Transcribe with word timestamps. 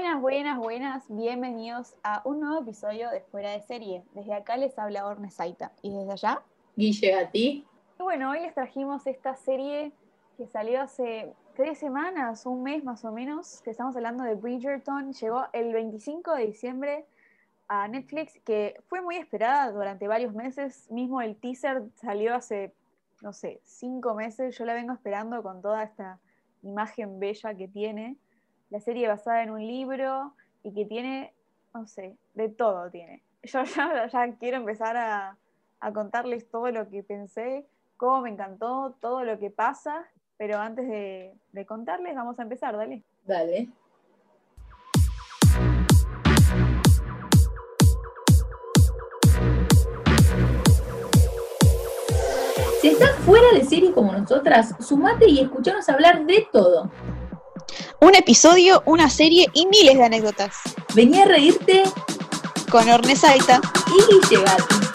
Buenas, 0.00 0.22
buenas, 0.22 0.58
buenas. 0.58 1.04
Bienvenidos 1.10 1.94
a 2.02 2.22
un 2.24 2.40
nuevo 2.40 2.62
episodio 2.62 3.10
de 3.10 3.20
Fuera 3.20 3.50
de 3.50 3.60
Serie. 3.60 4.02
Desde 4.14 4.32
acá 4.32 4.56
les 4.56 4.78
habla 4.78 5.04
Orne 5.04 5.30
Saita. 5.30 5.72
Y 5.82 5.90
desde 5.90 6.12
allá, 6.12 6.42
Guille 6.74 7.14
a 7.14 7.30
ti. 7.30 7.66
Y 7.98 8.02
bueno, 8.02 8.30
hoy 8.30 8.40
les 8.40 8.54
trajimos 8.54 9.06
esta 9.06 9.36
serie 9.36 9.92
que 10.38 10.46
salió 10.46 10.80
hace 10.80 11.34
tres 11.54 11.76
semanas, 11.76 12.46
un 12.46 12.62
mes 12.62 12.82
más 12.82 13.04
o 13.04 13.12
menos, 13.12 13.60
que 13.60 13.72
estamos 13.72 13.94
hablando 13.94 14.24
de 14.24 14.36
Bridgerton. 14.36 15.12
Llegó 15.12 15.44
el 15.52 15.70
25 15.74 16.34
de 16.34 16.46
diciembre 16.46 17.04
a 17.68 17.86
Netflix, 17.86 18.40
que 18.42 18.80
fue 18.88 19.02
muy 19.02 19.16
esperada 19.16 19.70
durante 19.70 20.08
varios 20.08 20.32
meses. 20.32 20.90
Mismo 20.90 21.20
el 21.20 21.36
teaser 21.36 21.82
salió 21.96 22.34
hace, 22.34 22.72
no 23.20 23.34
sé, 23.34 23.60
cinco 23.64 24.14
meses. 24.14 24.56
Yo 24.56 24.64
la 24.64 24.72
vengo 24.72 24.94
esperando 24.94 25.42
con 25.42 25.60
toda 25.60 25.82
esta 25.82 26.18
imagen 26.62 27.20
bella 27.20 27.54
que 27.54 27.68
tiene. 27.68 28.16
La 28.70 28.78
serie 28.78 29.08
basada 29.08 29.42
en 29.42 29.50
un 29.50 29.66
libro 29.66 30.32
y 30.62 30.72
que 30.72 30.84
tiene, 30.84 31.34
no 31.74 31.88
sé, 31.88 32.16
de 32.34 32.48
todo 32.48 32.88
tiene. 32.88 33.24
Yo 33.42 33.64
ya, 33.64 34.36
quiero 34.38 34.58
empezar 34.58 34.96
a, 34.96 35.36
a 35.80 35.92
contarles 35.92 36.48
todo 36.48 36.70
lo 36.70 36.88
que 36.88 37.02
pensé, 37.02 37.66
cómo 37.96 38.20
me 38.20 38.30
encantó, 38.30 38.94
todo 39.00 39.24
lo 39.24 39.40
que 39.40 39.50
pasa, 39.50 40.06
pero 40.36 40.58
antes 40.58 40.86
de, 40.86 41.34
de 41.50 41.66
contarles, 41.66 42.14
vamos 42.14 42.38
a 42.38 42.42
empezar, 42.42 42.76
dale. 42.76 43.02
Dale. 43.24 43.68
Si 52.80 52.88
estás 52.88 53.16
fuera 53.26 53.50
de 53.52 53.64
serie 53.64 53.92
como 53.92 54.12
nosotras, 54.12 54.76
sumate 54.78 55.28
y 55.28 55.40
escuchanos 55.40 55.88
hablar 55.88 56.24
de 56.24 56.46
todo. 56.52 56.90
Un 58.02 58.14
episodio, 58.14 58.82
una 58.86 59.10
serie 59.10 59.48
y 59.52 59.66
miles 59.66 59.98
de 59.98 60.04
anécdotas. 60.04 60.56
Vení 60.94 61.20
a 61.20 61.26
reírte 61.26 61.82
Con 62.70 62.88
Orne 62.88 63.14
Saita. 63.14 63.60
y 63.86 64.34
llegate. 64.34 64.89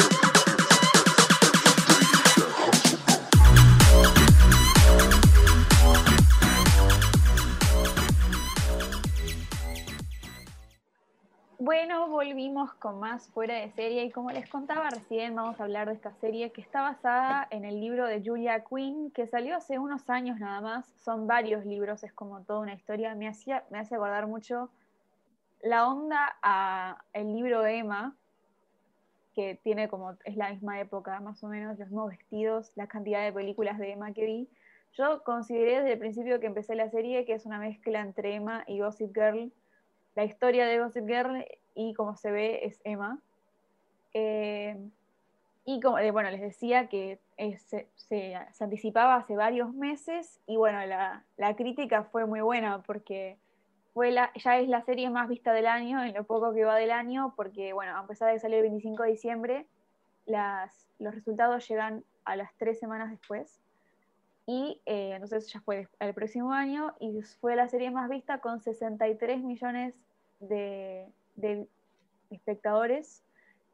Volvimos 12.25 12.73
con 12.75 12.99
más 12.99 13.27
fuera 13.27 13.53
de 13.53 13.69
serie 13.73 14.03
y 14.03 14.09
como 14.09 14.31
les 14.31 14.49
contaba 14.49 14.89
recién 14.89 15.35
vamos 15.35 15.59
a 15.59 15.63
hablar 15.63 15.87
de 15.87 15.93
esta 15.93 16.11
serie 16.13 16.51
que 16.51 16.59
está 16.59 16.81
basada 16.81 17.47
en 17.51 17.65
el 17.65 17.79
libro 17.79 18.07
de 18.07 18.19
Julia 18.19 18.63
Quinn 18.63 19.11
que 19.11 19.27
salió 19.27 19.55
hace 19.55 19.77
unos 19.77 20.09
años 20.09 20.39
nada 20.39 20.59
más. 20.59 20.87
Son 21.03 21.27
varios 21.27 21.65
libros, 21.65 22.03
es 22.03 22.11
como 22.13 22.41
toda 22.41 22.61
una 22.61 22.73
historia. 22.73 23.13
Me, 23.13 23.27
hacía, 23.27 23.63
me 23.69 23.77
hace 23.77 23.93
acordar 23.93 24.25
mucho 24.25 24.71
la 25.61 25.87
onda 25.87 26.35
a 26.41 27.03
el 27.13 27.31
libro 27.31 27.63
Emma, 27.63 28.15
que 29.35 29.59
tiene 29.63 29.87
como, 29.87 30.17
es 30.23 30.35
la 30.35 30.49
misma 30.49 30.79
época 30.79 31.19
más 31.19 31.43
o 31.43 31.47
menos, 31.47 31.77
los 31.77 31.89
mismos 31.89 32.09
vestidos, 32.09 32.71
la 32.75 32.87
cantidad 32.87 33.23
de 33.23 33.33
películas 33.33 33.77
de 33.77 33.91
Emma 33.91 34.13
que 34.13 34.25
vi. 34.25 34.49
Yo 34.93 35.21
consideré 35.23 35.81
desde 35.81 35.93
el 35.93 35.99
principio 35.99 36.39
que 36.39 36.47
empecé 36.47 36.73
la 36.73 36.89
serie 36.89 37.23
que 37.23 37.33
es 37.33 37.45
una 37.45 37.59
mezcla 37.59 38.01
entre 38.01 38.33
Emma 38.33 38.63
y 38.65 38.79
Gossip 38.79 39.13
Girl 39.13 39.51
la 40.15 40.23
historia 40.23 40.65
de 40.65 40.79
Gossip 40.79 41.05
Girl 41.05 41.45
y 41.75 41.93
como 41.93 42.15
se 42.15 42.31
ve 42.31 42.65
es 42.65 42.81
Emma. 42.83 43.19
Eh, 44.13 44.77
y 45.65 45.79
como, 45.81 45.97
eh, 45.99 46.11
bueno, 46.11 46.29
les 46.31 46.41
decía 46.41 46.87
que 46.87 47.19
eh, 47.37 47.57
se, 47.57 47.87
se- 47.95 48.37
se 48.51 48.63
anticipaba 48.63 49.15
hace 49.15 49.35
varios 49.35 49.73
meses 49.73 50.39
y 50.45 50.57
bueno, 50.57 50.85
la, 50.85 51.23
la 51.37 51.55
crítica 51.55 52.03
fue 52.03 52.25
muy 52.25 52.41
buena 52.41 52.81
porque 52.83 53.37
fue 53.93 54.11
la, 54.11 54.31
ya 54.35 54.59
es 54.59 54.67
la 54.69 54.81
serie 54.83 55.09
más 55.09 55.27
vista 55.27 55.53
del 55.53 55.67
año, 55.67 56.03
en 56.03 56.13
lo 56.13 56.23
poco 56.25 56.53
que 56.53 56.65
va 56.65 56.75
del 56.75 56.91
año, 56.91 57.33
porque 57.35 57.73
bueno, 57.73 57.97
a 57.97 58.05
pesar 58.07 58.27
de 58.27 58.35
que 58.35 58.39
salió 58.39 58.57
el 58.57 58.63
25 58.63 59.03
de 59.03 59.09
diciembre, 59.09 59.65
las, 60.25 60.87
los 60.99 61.13
resultados 61.15 61.67
llegan 61.67 62.03
a 62.25 62.35
las 62.35 62.53
tres 62.57 62.79
semanas 62.79 63.09
después. 63.09 63.59
Y 64.47 64.81
eh, 64.85 65.13
entonces 65.13 65.51
ya 65.51 65.59
fue 65.61 65.87
el 65.99 66.13
próximo 66.13 66.53
año 66.53 66.93
y 66.99 67.21
fue 67.41 67.55
la 67.55 67.67
serie 67.67 67.89
más 67.89 68.09
vista 68.09 68.39
con 68.39 68.59
63 68.61 69.41
millones 69.41 69.95
de, 70.39 71.07
de 71.35 71.67
espectadores 72.29 73.23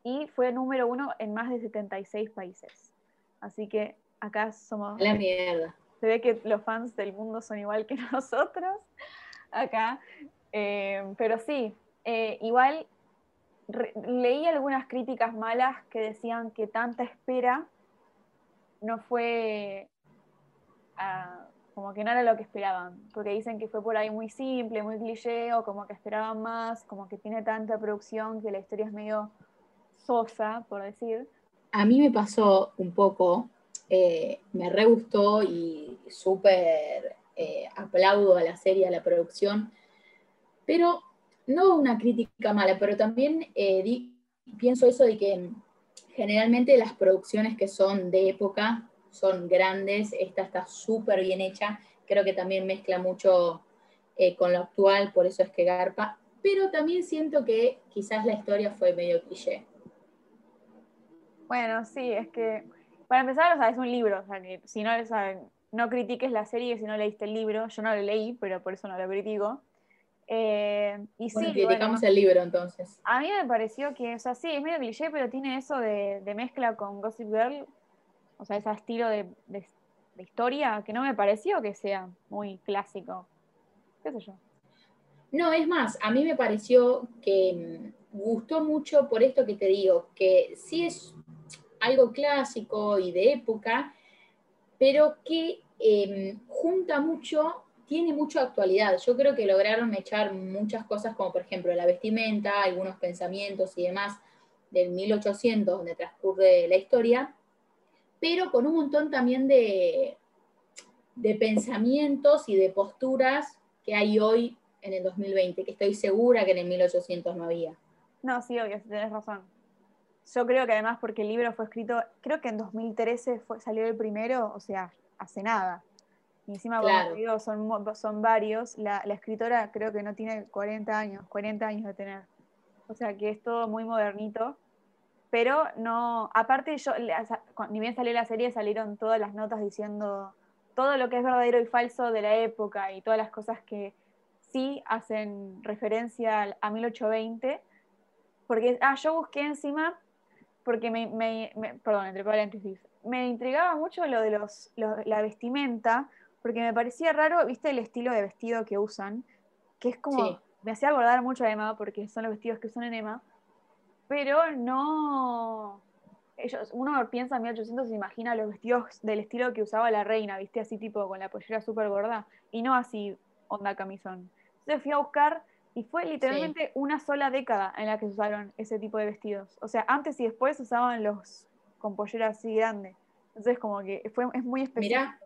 y 0.04 0.28
fue 0.28 0.52
número 0.52 0.88
uno 0.88 1.12
en 1.20 1.34
más 1.34 1.50
de 1.50 1.60
76 1.60 2.30
países. 2.32 2.92
Así 3.40 3.68
que 3.68 3.96
acá 4.20 4.52
somos, 4.52 5.00
la 5.00 5.14
mierda. 5.14 5.76
se 6.00 6.08
ve 6.08 6.22
que 6.22 6.40
los 6.44 6.62
fans 6.64 6.96
del 6.96 7.14
mundo 7.14 7.42
son 7.42 7.60
igual 7.60 7.86
que 7.86 7.96
nosotros 8.12 8.76
acá. 9.52 10.00
Eh, 10.54 11.14
pero 11.18 11.38
sí, 11.40 11.76
eh, 12.04 12.38
igual 12.42 12.86
re- 13.68 13.94
leí 14.06 14.46
algunas 14.48 14.88
críticas 14.88 15.34
malas 15.34 15.78
que 15.90 16.00
decían 16.02 16.52
que 16.52 16.68
tanta 16.68 17.04
espera 17.04 17.66
no 18.82 18.98
fue 19.00 19.88
ah, 20.98 21.48
como 21.74 21.94
que 21.94 22.04
no 22.04 22.12
era 22.12 22.24
lo 22.24 22.36
que 22.36 22.44
esperaban, 22.44 23.00
porque 23.14 23.32
dicen 23.32 23.60
que 23.60 23.68
fue 23.68 23.82
por 23.82 23.98
ahí 23.98 24.10
muy 24.10 24.30
simple, 24.30 24.84
muy 24.84 24.98
cliché, 24.98 25.54
o 25.54 25.64
como 25.64 25.88
que 25.88 25.94
esperaban 25.94 26.42
más, 26.42 26.84
como 26.84 27.08
que 27.08 27.18
tiene 27.18 27.44
tanta 27.44 27.78
producción 27.78 28.42
que 28.42 28.52
la 28.52 28.60
historia 28.60 28.86
es 28.86 28.94
medio 28.94 29.30
sosa, 30.06 30.66
por 30.70 30.84
decir. 30.84 31.28
A 31.72 31.86
mí 31.86 32.02
me 32.02 32.12
pasó 32.12 32.74
un 32.78 32.92
poco, 32.92 33.50
eh, 33.90 34.40
me 34.54 34.70
re 34.70 34.86
gustó 34.86 35.42
y 35.44 35.98
súper 36.10 37.16
eh, 37.36 37.68
aplaudo 37.78 38.36
a 38.36 38.44
la 38.44 38.58
serie, 38.58 38.88
a 38.88 38.92
la 38.92 39.04
producción, 39.04 39.72
pero 40.66 41.02
no 41.48 41.76
una 41.76 41.98
crítica 41.98 42.54
mala, 42.54 42.78
pero 42.80 42.98
también 42.98 43.48
eh, 43.56 43.82
di- 43.84 44.14
pienso 44.60 44.86
eso 44.86 45.06
de 45.06 45.18
que 45.18 45.50
generalmente 46.14 46.78
las 46.78 46.94
producciones 46.94 47.58
que 47.58 47.68
son 47.68 48.12
de 48.12 48.30
época 48.30 48.91
son 49.12 49.48
grandes, 49.48 50.14
esta 50.20 50.42
está 50.42 50.66
súper 50.66 51.22
bien 51.22 51.42
hecha, 51.42 51.80
creo 52.08 52.24
que 52.24 52.34
también 52.34 52.66
mezcla 52.66 52.98
mucho 52.98 53.62
eh, 54.18 54.36
con 54.36 54.52
lo 54.52 54.60
actual, 54.60 55.12
por 55.14 55.26
eso 55.26 55.44
es 55.44 55.50
que 55.50 55.64
garpa, 55.64 56.18
pero 56.42 56.72
también 56.72 57.04
siento 57.04 57.46
que 57.46 57.80
quizás 57.90 58.26
la 58.26 58.34
historia 58.34 58.72
fue 58.72 58.94
medio 58.94 59.22
cliché. 59.24 59.66
Bueno, 61.48 61.86
sí, 61.86 62.12
es 62.12 62.28
que 62.30 62.64
para 63.08 63.22
empezar, 63.22 63.56
o 63.56 63.60
sea, 63.60 63.70
es 63.70 63.78
un 63.78 63.92
libro, 63.92 64.22
o 64.22 64.26
sea, 64.26 64.42
que 64.42 64.62
si 64.64 64.84
no, 64.84 64.98
o 64.98 65.06
sea, 65.06 65.38
no 65.72 65.90
critiques 65.90 66.32
la 66.32 66.46
serie 66.46 66.78
si 66.78 66.86
no 66.86 66.98
leíste 66.98 67.26
el 67.26 67.34
libro, 67.34 67.68
yo 67.68 67.82
no 67.82 67.94
lo 67.96 68.02
leí, 68.02 68.34
pero 68.40 68.62
por 68.64 68.74
eso 68.74 68.88
no 68.88 68.98
lo 68.98 69.08
critico. 69.08 69.62
Eh, 70.28 70.98
y 71.18 71.32
Bueno, 71.34 71.50
sí, 71.50 71.54
criticamos 71.54 72.00
bueno, 72.00 72.08
el 72.08 72.16
libro 72.16 72.42
entonces. 72.42 73.00
a 73.04 73.20
mí 73.20 73.28
me 73.30 73.46
pareció 73.48 73.94
que, 73.94 74.16
o 74.16 74.20
sea, 74.20 74.34
sí, 74.34 74.50
es 74.50 74.62
medio 74.62 74.78
cliché, 74.78 75.10
pero 75.10 75.30
tiene 75.30 75.58
eso 75.58 75.78
de, 75.78 76.22
de 76.24 76.36
mezcla 76.36 76.78
con 76.78 77.02
Gossip 77.02 77.28
Girl, 77.28 77.66
o 78.42 78.46
sea, 78.46 78.58
ese 78.58 78.72
estilo 78.72 79.08
de, 79.08 79.28
historia 80.18 80.84
que 80.86 80.94
no 80.94 81.04
me 81.04 81.16
pareció 81.16 81.62
que 81.62 81.74
sea 81.74 82.10
muy 82.30 82.58
clásico. 82.60 83.28
¿Qué 84.04 84.12
sé 84.12 84.20
yo? 84.20 84.34
No, 85.32 85.54
es 85.54 85.68
más, 85.68 85.98
a 86.02 86.12
mí 86.12 86.24
me 86.24 86.36
pareció 86.36 87.08
que 87.22 87.92
mm, 88.14 88.18
gustó 88.18 88.64
mucho 88.64 89.08
por 89.10 89.24
esto 89.24 89.46
que 89.46 89.56
te 89.56 89.68
digo, 89.68 90.10
que 90.16 90.54
sí 90.58 90.86
es 90.86 91.16
algo 91.80 92.12
clásico 92.12 93.00
y 93.00 93.12
de 93.12 93.34
época, 93.34 93.96
pero 94.78 95.16
que 95.24 95.60
eh, 95.80 96.36
junta 96.48 97.00
mucho, 97.00 97.64
tiene 97.88 98.12
mucha 98.14 98.42
actualidad. 98.42 98.98
Yo 99.06 99.16
creo 99.16 99.36
que 99.36 99.46
lograron 99.46 99.94
echar 99.94 100.34
muchas 100.34 100.86
cosas, 100.86 101.16
como 101.16 101.32
por 101.32 101.42
ejemplo 101.42 101.74
la 101.74 101.86
vestimenta, 101.86 102.64
algunos 102.64 102.98
pensamientos 102.98 103.78
y 103.78 103.84
demás 103.84 104.20
del 104.72 104.90
1800, 104.90 105.78
donde 105.78 105.96
transcurre 105.96 106.68
la 106.68 106.76
historia, 106.76 107.36
pero 108.22 108.52
con 108.52 108.66
un 108.68 108.76
montón 108.76 109.12
también 109.12 109.48
de, 109.50 110.16
de 111.16 111.36
pensamientos 111.36 112.48
y 112.48 112.56
de 112.56 112.70
posturas 112.70 113.58
que 113.84 113.96
hay 113.96 114.20
hoy 114.20 114.58
en 114.84 114.94
el 114.94 115.04
2020, 115.04 115.64
que 115.66 115.72
estoy 115.72 115.94
segura 115.96 116.46
que 116.46 116.52
en 116.52 116.60
el 116.60 116.68
1800 116.68 117.36
no 117.36 117.44
había. 117.46 117.74
No, 118.24 118.42
sí, 118.42 118.60
obvio, 118.60 118.80
tenés 118.82 119.12
razón. 119.12 119.42
Yo 120.34 120.46
creo 120.46 120.66
que 120.68 120.72
además 120.74 121.00
porque 121.02 121.24
el 121.24 121.30
libro 121.30 121.52
fue 121.54 121.66
escrito, 121.66 122.02
creo 122.22 122.40
que 122.40 122.50
en 122.50 122.58
2013 122.58 123.40
fue, 123.40 123.60
salió 123.60 123.86
el 123.88 123.96
primero, 123.98 124.54
o 124.56 124.60
sea, 124.60 124.94
hace 125.18 125.42
nada. 125.44 125.84
Y 126.48 126.52
encima, 126.52 126.80
Claro. 126.80 127.16
digo, 127.16 127.40
son, 127.40 127.68
son 127.96 128.22
varios. 128.22 128.78
La, 128.78 129.02
la 129.06 129.16
escritora 129.16 129.72
creo 129.72 129.92
que 129.92 130.04
no 130.04 130.14
tiene 130.14 130.46
40 130.46 130.98
años, 130.98 131.26
40 131.28 131.66
años 131.66 131.86
de 131.86 131.94
tener. 131.96 132.22
O 132.88 132.94
sea, 132.94 133.18
que 133.18 133.30
es 133.30 133.42
todo 133.42 133.68
muy 133.68 133.84
modernito. 133.84 134.58
Pero 135.32 135.64
no, 135.78 136.30
aparte 136.34 136.78
yo, 136.78 136.92
ni 137.70 137.80
bien 137.80 137.96
salió 137.96 138.14
la 138.14 138.26
serie, 138.26 138.52
salieron 138.52 138.98
todas 138.98 139.20
las 139.20 139.34
notas 139.34 139.62
diciendo 139.62 140.34
todo 140.76 140.98
lo 140.98 141.10
que 141.10 141.18
es 141.18 141.24
verdadero 141.24 141.60
y 141.60 141.66
falso 141.66 142.12
de 142.12 142.22
la 142.22 142.36
época 142.36 142.92
y 142.92 143.02
todas 143.02 143.18
las 143.18 143.30
cosas 143.32 143.62
que 143.62 143.94
sí 144.52 144.84
hacen 144.86 145.64
referencia 145.64 146.56
a 146.62 146.70
1820. 146.70 147.62
Porque, 148.46 148.78
ah, 148.82 148.96
yo 148.96 149.14
busqué 149.16 149.42
encima, 149.42 149.98
porque 150.66 150.92
me, 150.92 151.08
me- 151.08 151.54
me- 151.56 151.76
perdón, 151.76 152.08
entre 152.08 152.26
paréntesis, 152.26 152.86
me 153.06 153.28
intrigaba 153.30 153.76
mucho 153.76 154.06
lo 154.08 154.20
de 154.22 154.32
los, 154.32 154.72
lo- 154.76 154.98
la 155.06 155.22
vestimenta, 155.22 156.10
porque 156.42 156.60
me 156.60 156.74
parecía 156.74 157.14
raro, 157.14 157.46
viste, 157.46 157.70
el 157.70 157.80
estilo 157.80 158.12
de 158.12 158.22
vestido 158.24 158.66
que 158.66 158.78
usan, 158.78 159.24
que 159.80 159.88
es 159.90 159.98
como 159.98 160.26
Sí. 160.26 160.38
me 160.64 160.72
hacía 160.72 160.90
acordar 160.90 161.22
mucho 161.22 161.46
a 161.46 161.50
Emma, 161.52 161.78
porque 161.78 162.10
son 162.10 162.24
los 162.24 162.32
vestidos 162.32 162.60
que 162.60 162.68
usan 162.68 162.84
en 162.84 162.96
Emma, 162.96 163.22
pero 164.12 164.52
no... 164.52 165.80
Ellos, 166.36 166.70
uno 166.74 167.10
piensa 167.10 167.38
en 167.38 167.44
1800 167.44 167.86
y 167.86 167.90
se 167.92 167.96
imagina 167.96 168.36
los 168.36 168.50
vestidos 168.50 169.00
del 169.04 169.22
estilo 169.22 169.54
que 169.54 169.64
usaba 169.64 169.90
la 169.90 170.04
reina, 170.04 170.38
viste, 170.38 170.60
así 170.60 170.78
tipo 170.78 171.08
con 171.08 171.20
la 171.20 171.30
pollera 171.30 171.62
súper 171.62 171.88
gorda, 171.88 172.28
y 172.52 172.62
no 172.62 172.76
así 172.76 173.16
onda 173.48 173.74
camisón. 173.78 174.30
Entonces 174.60 174.84
fui 174.84 174.92
a 174.92 174.98
buscar 174.98 175.44
y 175.76 175.86
fue 175.86 176.04
literalmente 176.04 176.74
una 176.74 177.00
sola 177.00 177.30
década 177.30 177.74
en 177.78 177.86
la 177.86 178.00
que 178.00 178.08
se 178.08 178.12
usaron 178.12 178.52
ese 178.58 178.80
tipo 178.80 178.98
de 178.98 179.06
vestidos. 179.06 179.58
O 179.62 179.70
sea, 179.70 179.86
antes 179.88 180.20
y 180.20 180.26
después 180.26 180.60
usaban 180.60 181.06
los 181.06 181.48
con 181.80 181.96
pollera 181.96 182.28
así 182.28 182.54
grande. 182.54 182.94
Entonces 183.30 183.60
como 183.60 183.80
que 183.80 184.12
fue, 184.14 184.26
es 184.34 184.44
muy 184.44 184.64
especial. 184.64 185.04
Mirá. 185.04 185.20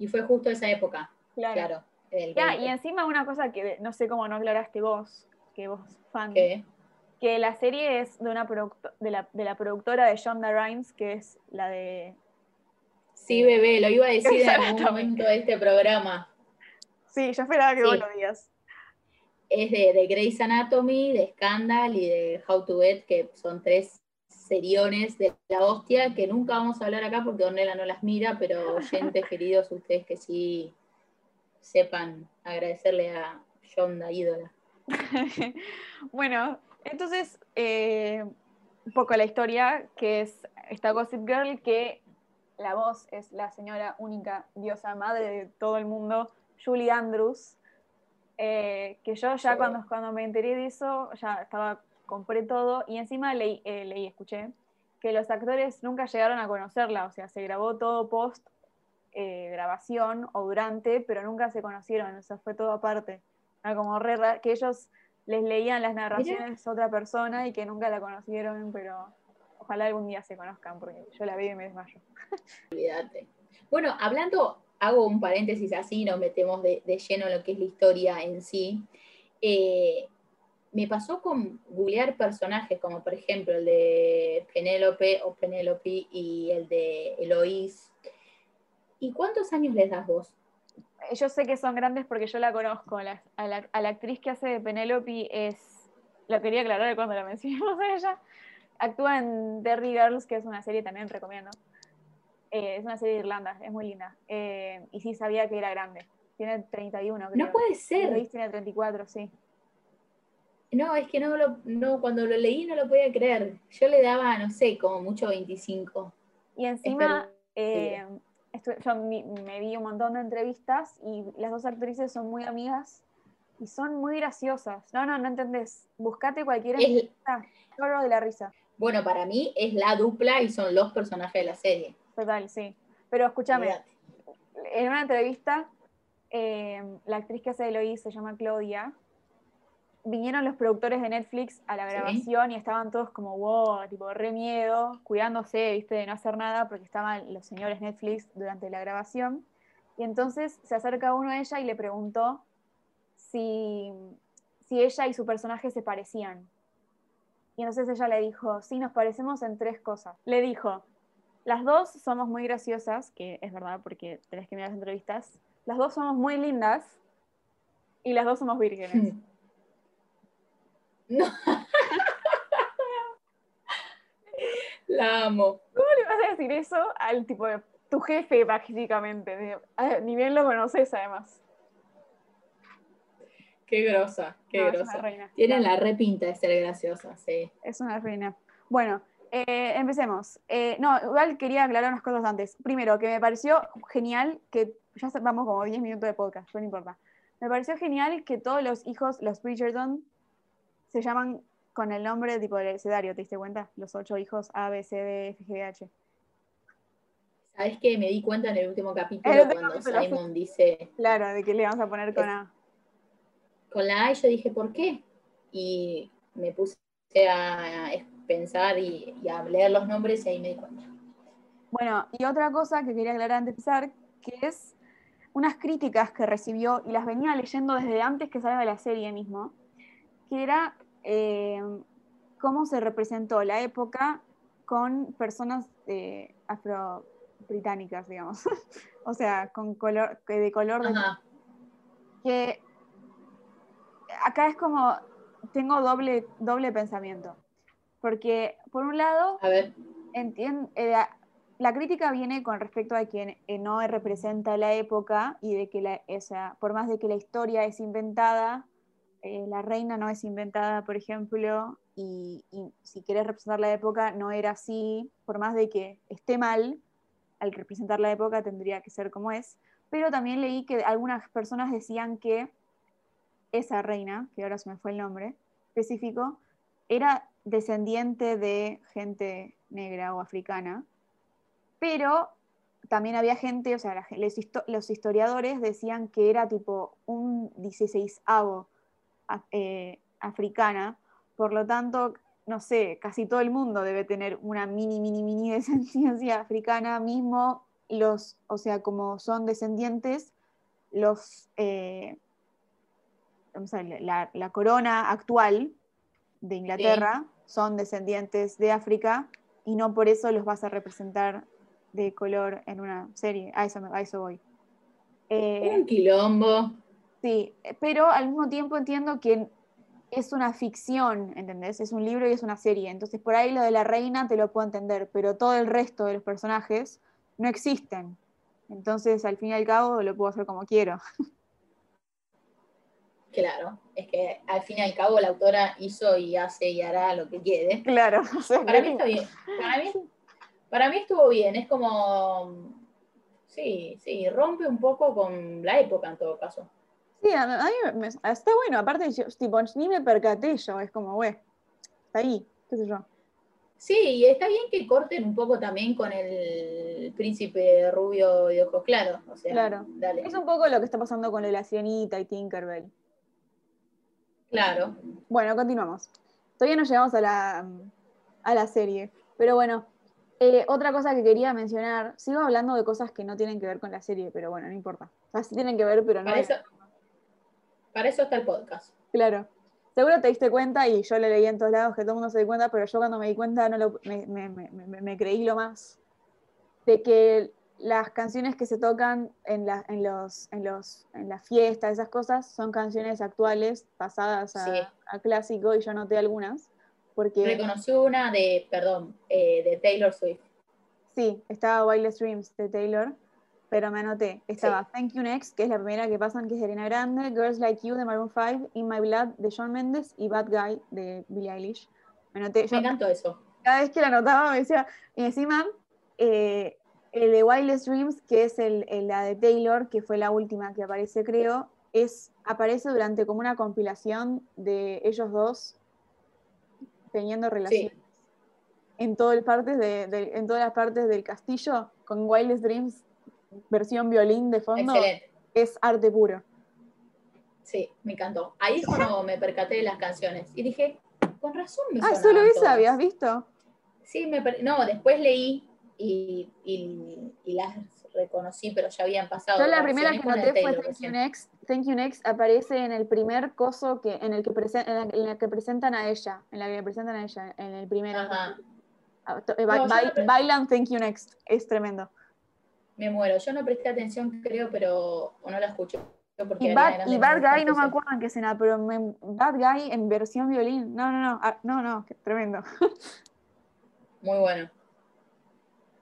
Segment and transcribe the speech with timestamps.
[0.00, 1.08] Y fue justo esa época.
[1.36, 1.84] Claro.
[2.10, 5.80] y encima una cosa que no sé cómo no aclaraste vos, que vos
[6.10, 6.34] fan.
[7.20, 8.46] Que la serie es de una
[9.00, 12.14] de, la, de la productora de Shonda Rhimes, que es la de.
[13.14, 16.28] Sí, bebé, lo iba a decir en algún momento de este programa.
[17.06, 18.50] Sí, yo esperaba que vos lo digas.
[19.48, 24.02] Es de, de Grey's Anatomy, de Scandal y de How to Get, que son tres
[24.46, 28.36] seriones de la hostia que nunca vamos a hablar acá porque Ornella no las mira,
[28.38, 30.72] pero oyentes queridos, ustedes que sí
[31.60, 34.52] sepan agradecerle a Shonda ídola.
[36.12, 36.60] bueno,
[36.90, 38.24] entonces, eh,
[38.84, 42.02] un poco la historia, que es esta Gossip Girl, que
[42.58, 46.30] la voz es la señora única diosa madre de todo el mundo,
[46.64, 47.56] Julie Andrews,
[48.38, 52.98] eh, que yo ya cuando, cuando me enteré de eso, ya estaba, compré todo y
[52.98, 54.50] encima leí, eh, leí, escuché,
[55.00, 58.46] que los actores nunca llegaron a conocerla, o sea, se grabó todo post
[59.18, 63.22] grabación o durante, pero nunca se conocieron, o sea, fue todo aparte.
[63.64, 64.90] Era como re que ellos
[65.26, 69.06] les leían las narraciones a otra persona y que nunca la conocieron, pero
[69.58, 72.00] ojalá algún día se conozcan, porque yo la vi y me desmayo.
[72.70, 73.26] Olvídate.
[73.70, 77.64] Bueno, hablando, hago un paréntesis así, nos metemos de, lleno en lo que es la
[77.64, 78.82] historia en sí.
[79.42, 80.06] Eh,
[80.72, 86.68] me pasó con googlear personajes, como por ejemplo el de Penélope o Penélope y el
[86.68, 87.90] de Eloís.
[89.00, 90.32] ¿Y cuántos años les das vos?
[91.12, 92.98] Yo sé que son grandes porque yo la conozco.
[92.98, 95.56] a, la, actriz que hace de Penelope es.
[96.28, 98.18] Lo quería aclarar cuando la mencionamos a ella.
[98.78, 101.50] Actúa en Derry Girls, que es una serie también recomiendo.
[102.50, 104.16] Eh, es una serie de Irlanda, es muy linda.
[104.28, 106.06] Eh, y sí sabía que era grande.
[106.36, 107.46] Tiene 31, creo.
[107.46, 108.12] No puede ser.
[108.12, 109.30] Luis tiene 34, sí.
[110.72, 113.54] No, es que no, lo, no cuando lo leí no lo podía creer.
[113.70, 116.12] Yo le daba, no sé, como mucho 25.
[116.56, 117.28] Y encima,
[118.62, 123.02] yo me, vi un montón de entrevistas y las dos actrices son muy amigas
[123.58, 124.92] y son muy graciosas.
[124.92, 125.88] No, no, no entendés.
[125.98, 127.42] Buscate cualquier entrevista,
[127.78, 128.52] lloro de la risa.
[128.78, 131.94] Bueno, para mí es la dupla y son los personajes de la serie.
[132.14, 132.74] Total, sí.
[133.08, 133.70] Pero escúchame,
[134.72, 135.68] en una entrevista,
[136.30, 138.92] eh, la actriz que hace Eloís se llama Claudia,
[140.06, 144.30] vinieron los productores de Netflix a la grabación y estaban todos como, wow, tipo, re
[144.30, 149.44] miedo, cuidándose, viste, de no hacer nada porque estaban los señores Netflix durante la grabación.
[149.98, 152.40] Y entonces se acerca uno a ella y le preguntó
[153.16, 153.92] si,
[154.68, 156.48] si ella y su personaje se parecían.
[157.56, 160.16] Y entonces ella le dijo, sí, nos parecemos en tres cosas.
[160.24, 160.84] Le dijo,
[161.44, 165.78] las dos somos muy graciosas, que es verdad porque tenés que mirar las entrevistas, las
[165.78, 166.84] dos somos muy lindas
[168.04, 169.14] y las dos somos vírgenes.
[171.08, 171.24] No.
[174.88, 175.60] La amo.
[175.74, 177.60] ¿Cómo le vas a decir eso al tipo de
[177.90, 179.58] tu jefe básicamente?
[180.02, 181.42] Ni bien lo conoces además.
[183.66, 185.02] Qué grosa, qué grosa.
[185.34, 187.50] Tienen la repinta de ser graciosa, sí.
[187.64, 188.36] Es una reina.
[188.68, 190.38] Bueno, eh, empecemos.
[190.48, 192.56] Eh, no, igual quería aclarar unas cosas antes.
[192.62, 196.96] Primero, que me pareció genial que, ya vamos como 10 minutos de podcast, no importa.
[197.40, 200.04] Me pareció genial que todos los hijos, los Bridgerton,
[200.96, 201.42] se llaman
[201.74, 203.70] con el nombre tipo del abecedario, ¿te diste cuenta?
[203.76, 205.90] Los ocho hijos A, B, C, D, F, G, H.
[207.54, 207.98] ¿Sabes qué?
[207.98, 210.90] Me di cuenta en el último capítulo cuando Simon dice.
[210.96, 212.50] Claro, de que le vamos a poner con A.
[213.70, 215.02] Con la A y yo dije, ¿por qué?
[215.52, 216.76] Y me puse
[217.28, 217.90] a
[218.26, 220.82] pensar y, a leer los nombres y ahí me di cuenta.
[221.70, 223.90] Bueno, y otra cosa que quería aclarar antes de empezar,
[224.22, 224.76] que es
[225.34, 229.12] unas críticas que recibió y las venía leyendo desde antes que salga de la serie
[229.12, 229.52] mismo,
[230.30, 230.74] que era
[231.08, 231.62] eh,
[232.40, 234.20] cómo se representó la época
[234.64, 238.42] con personas eh, afro-británicas, digamos.
[239.04, 240.94] o sea, con color, de color de...
[242.24, 242.60] Que
[244.24, 244.96] acá es como,
[245.52, 247.36] tengo doble, doble pensamiento.
[248.00, 249.72] Porque, por un lado, eh,
[251.58, 256.02] la crítica viene con respecto a quien no representa la época y de que la,
[256.08, 258.66] o por más de que la historia es inventada,
[259.26, 262.44] eh, la reina no es inventada, por ejemplo, y,
[262.82, 266.78] si querés representar la época no era así, por más de que esté mal,
[267.40, 269.58] al representar la época tendría que ser como es,
[269.90, 272.50] pero también leí que algunas personas decían que
[273.52, 275.34] esa reina, que ahora se me fue el nombre
[275.68, 276.38] específico,
[276.88, 280.84] era descendiente de gente negra o africana,
[281.78, 282.28] pero
[282.88, 284.06] también había gente, o sea,
[284.66, 288.66] los, historiadores decían que era tipo un 16avo
[289.50, 290.98] eh, africana,
[291.36, 292.14] por lo tanto,
[292.46, 297.64] no sé, casi todo el mundo debe tener una mini, mini, mini descendencia africana, mismo
[297.88, 300.32] los, o sea, como son descendientes,
[300.92, 302.16] los, eh,
[304.00, 305.72] la, la, corona actual
[306.40, 309.28] de Inglaterra son descendientes de África
[309.64, 311.44] y no por eso los vas a representar
[311.92, 313.52] de color en una serie.
[313.54, 314.40] A eso, a eso voy.
[315.28, 316.72] Eh, un quilombo.
[317.26, 319.48] Sí, pero al mismo tiempo entiendo que
[320.12, 321.80] es una ficción, ¿entendés?
[321.80, 322.88] Es un libro y es una serie.
[322.88, 326.04] Entonces por ahí lo de la reina te lo puedo entender, pero todo el resto
[326.04, 327.00] de los personajes
[327.36, 328.16] no existen.
[328.68, 330.98] Entonces al fin y al cabo lo puedo hacer como quiero.
[333.32, 337.14] Claro, es que al fin y al cabo la autora hizo y hace y hará
[337.14, 337.82] lo que quiere.
[337.82, 338.22] Claro,
[338.64, 339.28] para mí está bien.
[340.70, 342.72] Para mí, estuvo bien, es como,
[343.46, 346.70] sí, sí, rompe un poco con la época en todo caso.
[347.26, 351.36] Sí, a, mí está bueno, aparte, tipo, ni me percaté yo, es como, güey,
[352.06, 353.04] está ahí, qué sé yo.
[353.78, 358.84] Sí, y está bien que corten un poco también con el príncipe rubio y ojos
[358.84, 359.20] claros.
[359.28, 359.86] O sea, claro.
[360.24, 362.90] Es un poco lo que está pasando con la Sirenita y Tinkerbell.
[364.50, 364.94] Claro.
[365.28, 366.08] Bueno, continuamos.
[366.56, 367.66] Todavía no llegamos a la,
[368.44, 369.10] a la serie.
[369.36, 369.84] Pero bueno,
[370.38, 373.80] eh, otra cosa que quería mencionar, sigo hablando de cosas que no tienen que ver
[373.80, 375.10] con la serie, pero bueno, no importa.
[375.28, 376.30] O sea, sí tienen que ver, pero no.
[376.30, 376.54] Para, eso,
[377.96, 378.92] para eso está el podcast.
[379.10, 379.48] Claro.
[379.94, 382.28] Seguro te diste cuenta, y yo le leí en todos lados que todo el mundo
[382.28, 385.16] se dio cuenta, pero yo cuando me di cuenta no lo, me, me, me, me
[385.16, 385.98] creí lo más.
[386.84, 391.92] De que las canciones que se tocan en, en, los, en, los, en las fiestas,
[391.92, 396.68] esas cosas, son canciones actuales, pasadas a, clásico, y yo noté algunas.
[397.14, 397.46] Porque...
[397.46, 400.42] Reconocí una de, perdón, eh, de Taylor Swift.
[401.14, 403.14] Sí, estaba Wildest Dreams de Taylor,
[403.68, 404.42] pero me anoté.
[404.48, 407.30] Estaba Thank You Next, que es la primera que pasan, que es de Arena Grande,
[407.30, 410.80] Girls Like You de Maroon 5, In My Blood de Shawn Mendes y Bad Guy
[410.90, 411.88] de Billie Eilish.
[412.32, 413.38] Me, anoté, me encantó eso.
[413.62, 415.64] Cada vez que la anotaba me decía, y encima...
[416.18, 416.78] Eh,
[417.16, 420.82] el de Wildest Dreams, que es el, la de Taylor, que fue la última que
[420.82, 425.76] aparece, creo, es, aparece durante como una compilación de ellos dos
[427.12, 427.96] teniendo relaciones.
[428.98, 430.02] En, todo el partes de,
[430.34, 433.02] en todas las partes del castillo, con Wildest Dreams,
[433.70, 434.94] versión violín de fondo,
[435.54, 436.42] es arte puro.
[437.62, 438.54] Sí, me encantó.
[438.58, 440.98] Ahí es cuando me percaté de las canciones y dije,
[441.40, 443.46] con razón me Ah, solo esa habías visto.
[444.04, 447.76] Sí, me no, después leí y, y, las
[448.14, 449.58] reconocí, pero ya habían pasado.
[449.58, 451.52] Yo la primera que noté fue Thank you, Next.
[451.66, 454.52] Thank You Next aparece en el primer coso que, en el que,
[454.86, 458.20] en la, que presentan a ella, en la que presentan a ella, en el primero.
[458.20, 458.56] Ajá.
[459.24, 459.66] Ah, eh,
[460.24, 462.10] bailan Thank You Next, es tremendo.
[462.96, 466.00] Me muero, yo no presté atención, creo, pero o no la escucho.
[466.58, 468.78] Y Bad, y Bad Guy no me acuerdo en qué escena, pero
[469.22, 470.94] Bad Guy en versión violín.
[470.94, 472.62] No, no, no, ah, no, no, tremendo.
[474.20, 474.70] Muy bueno.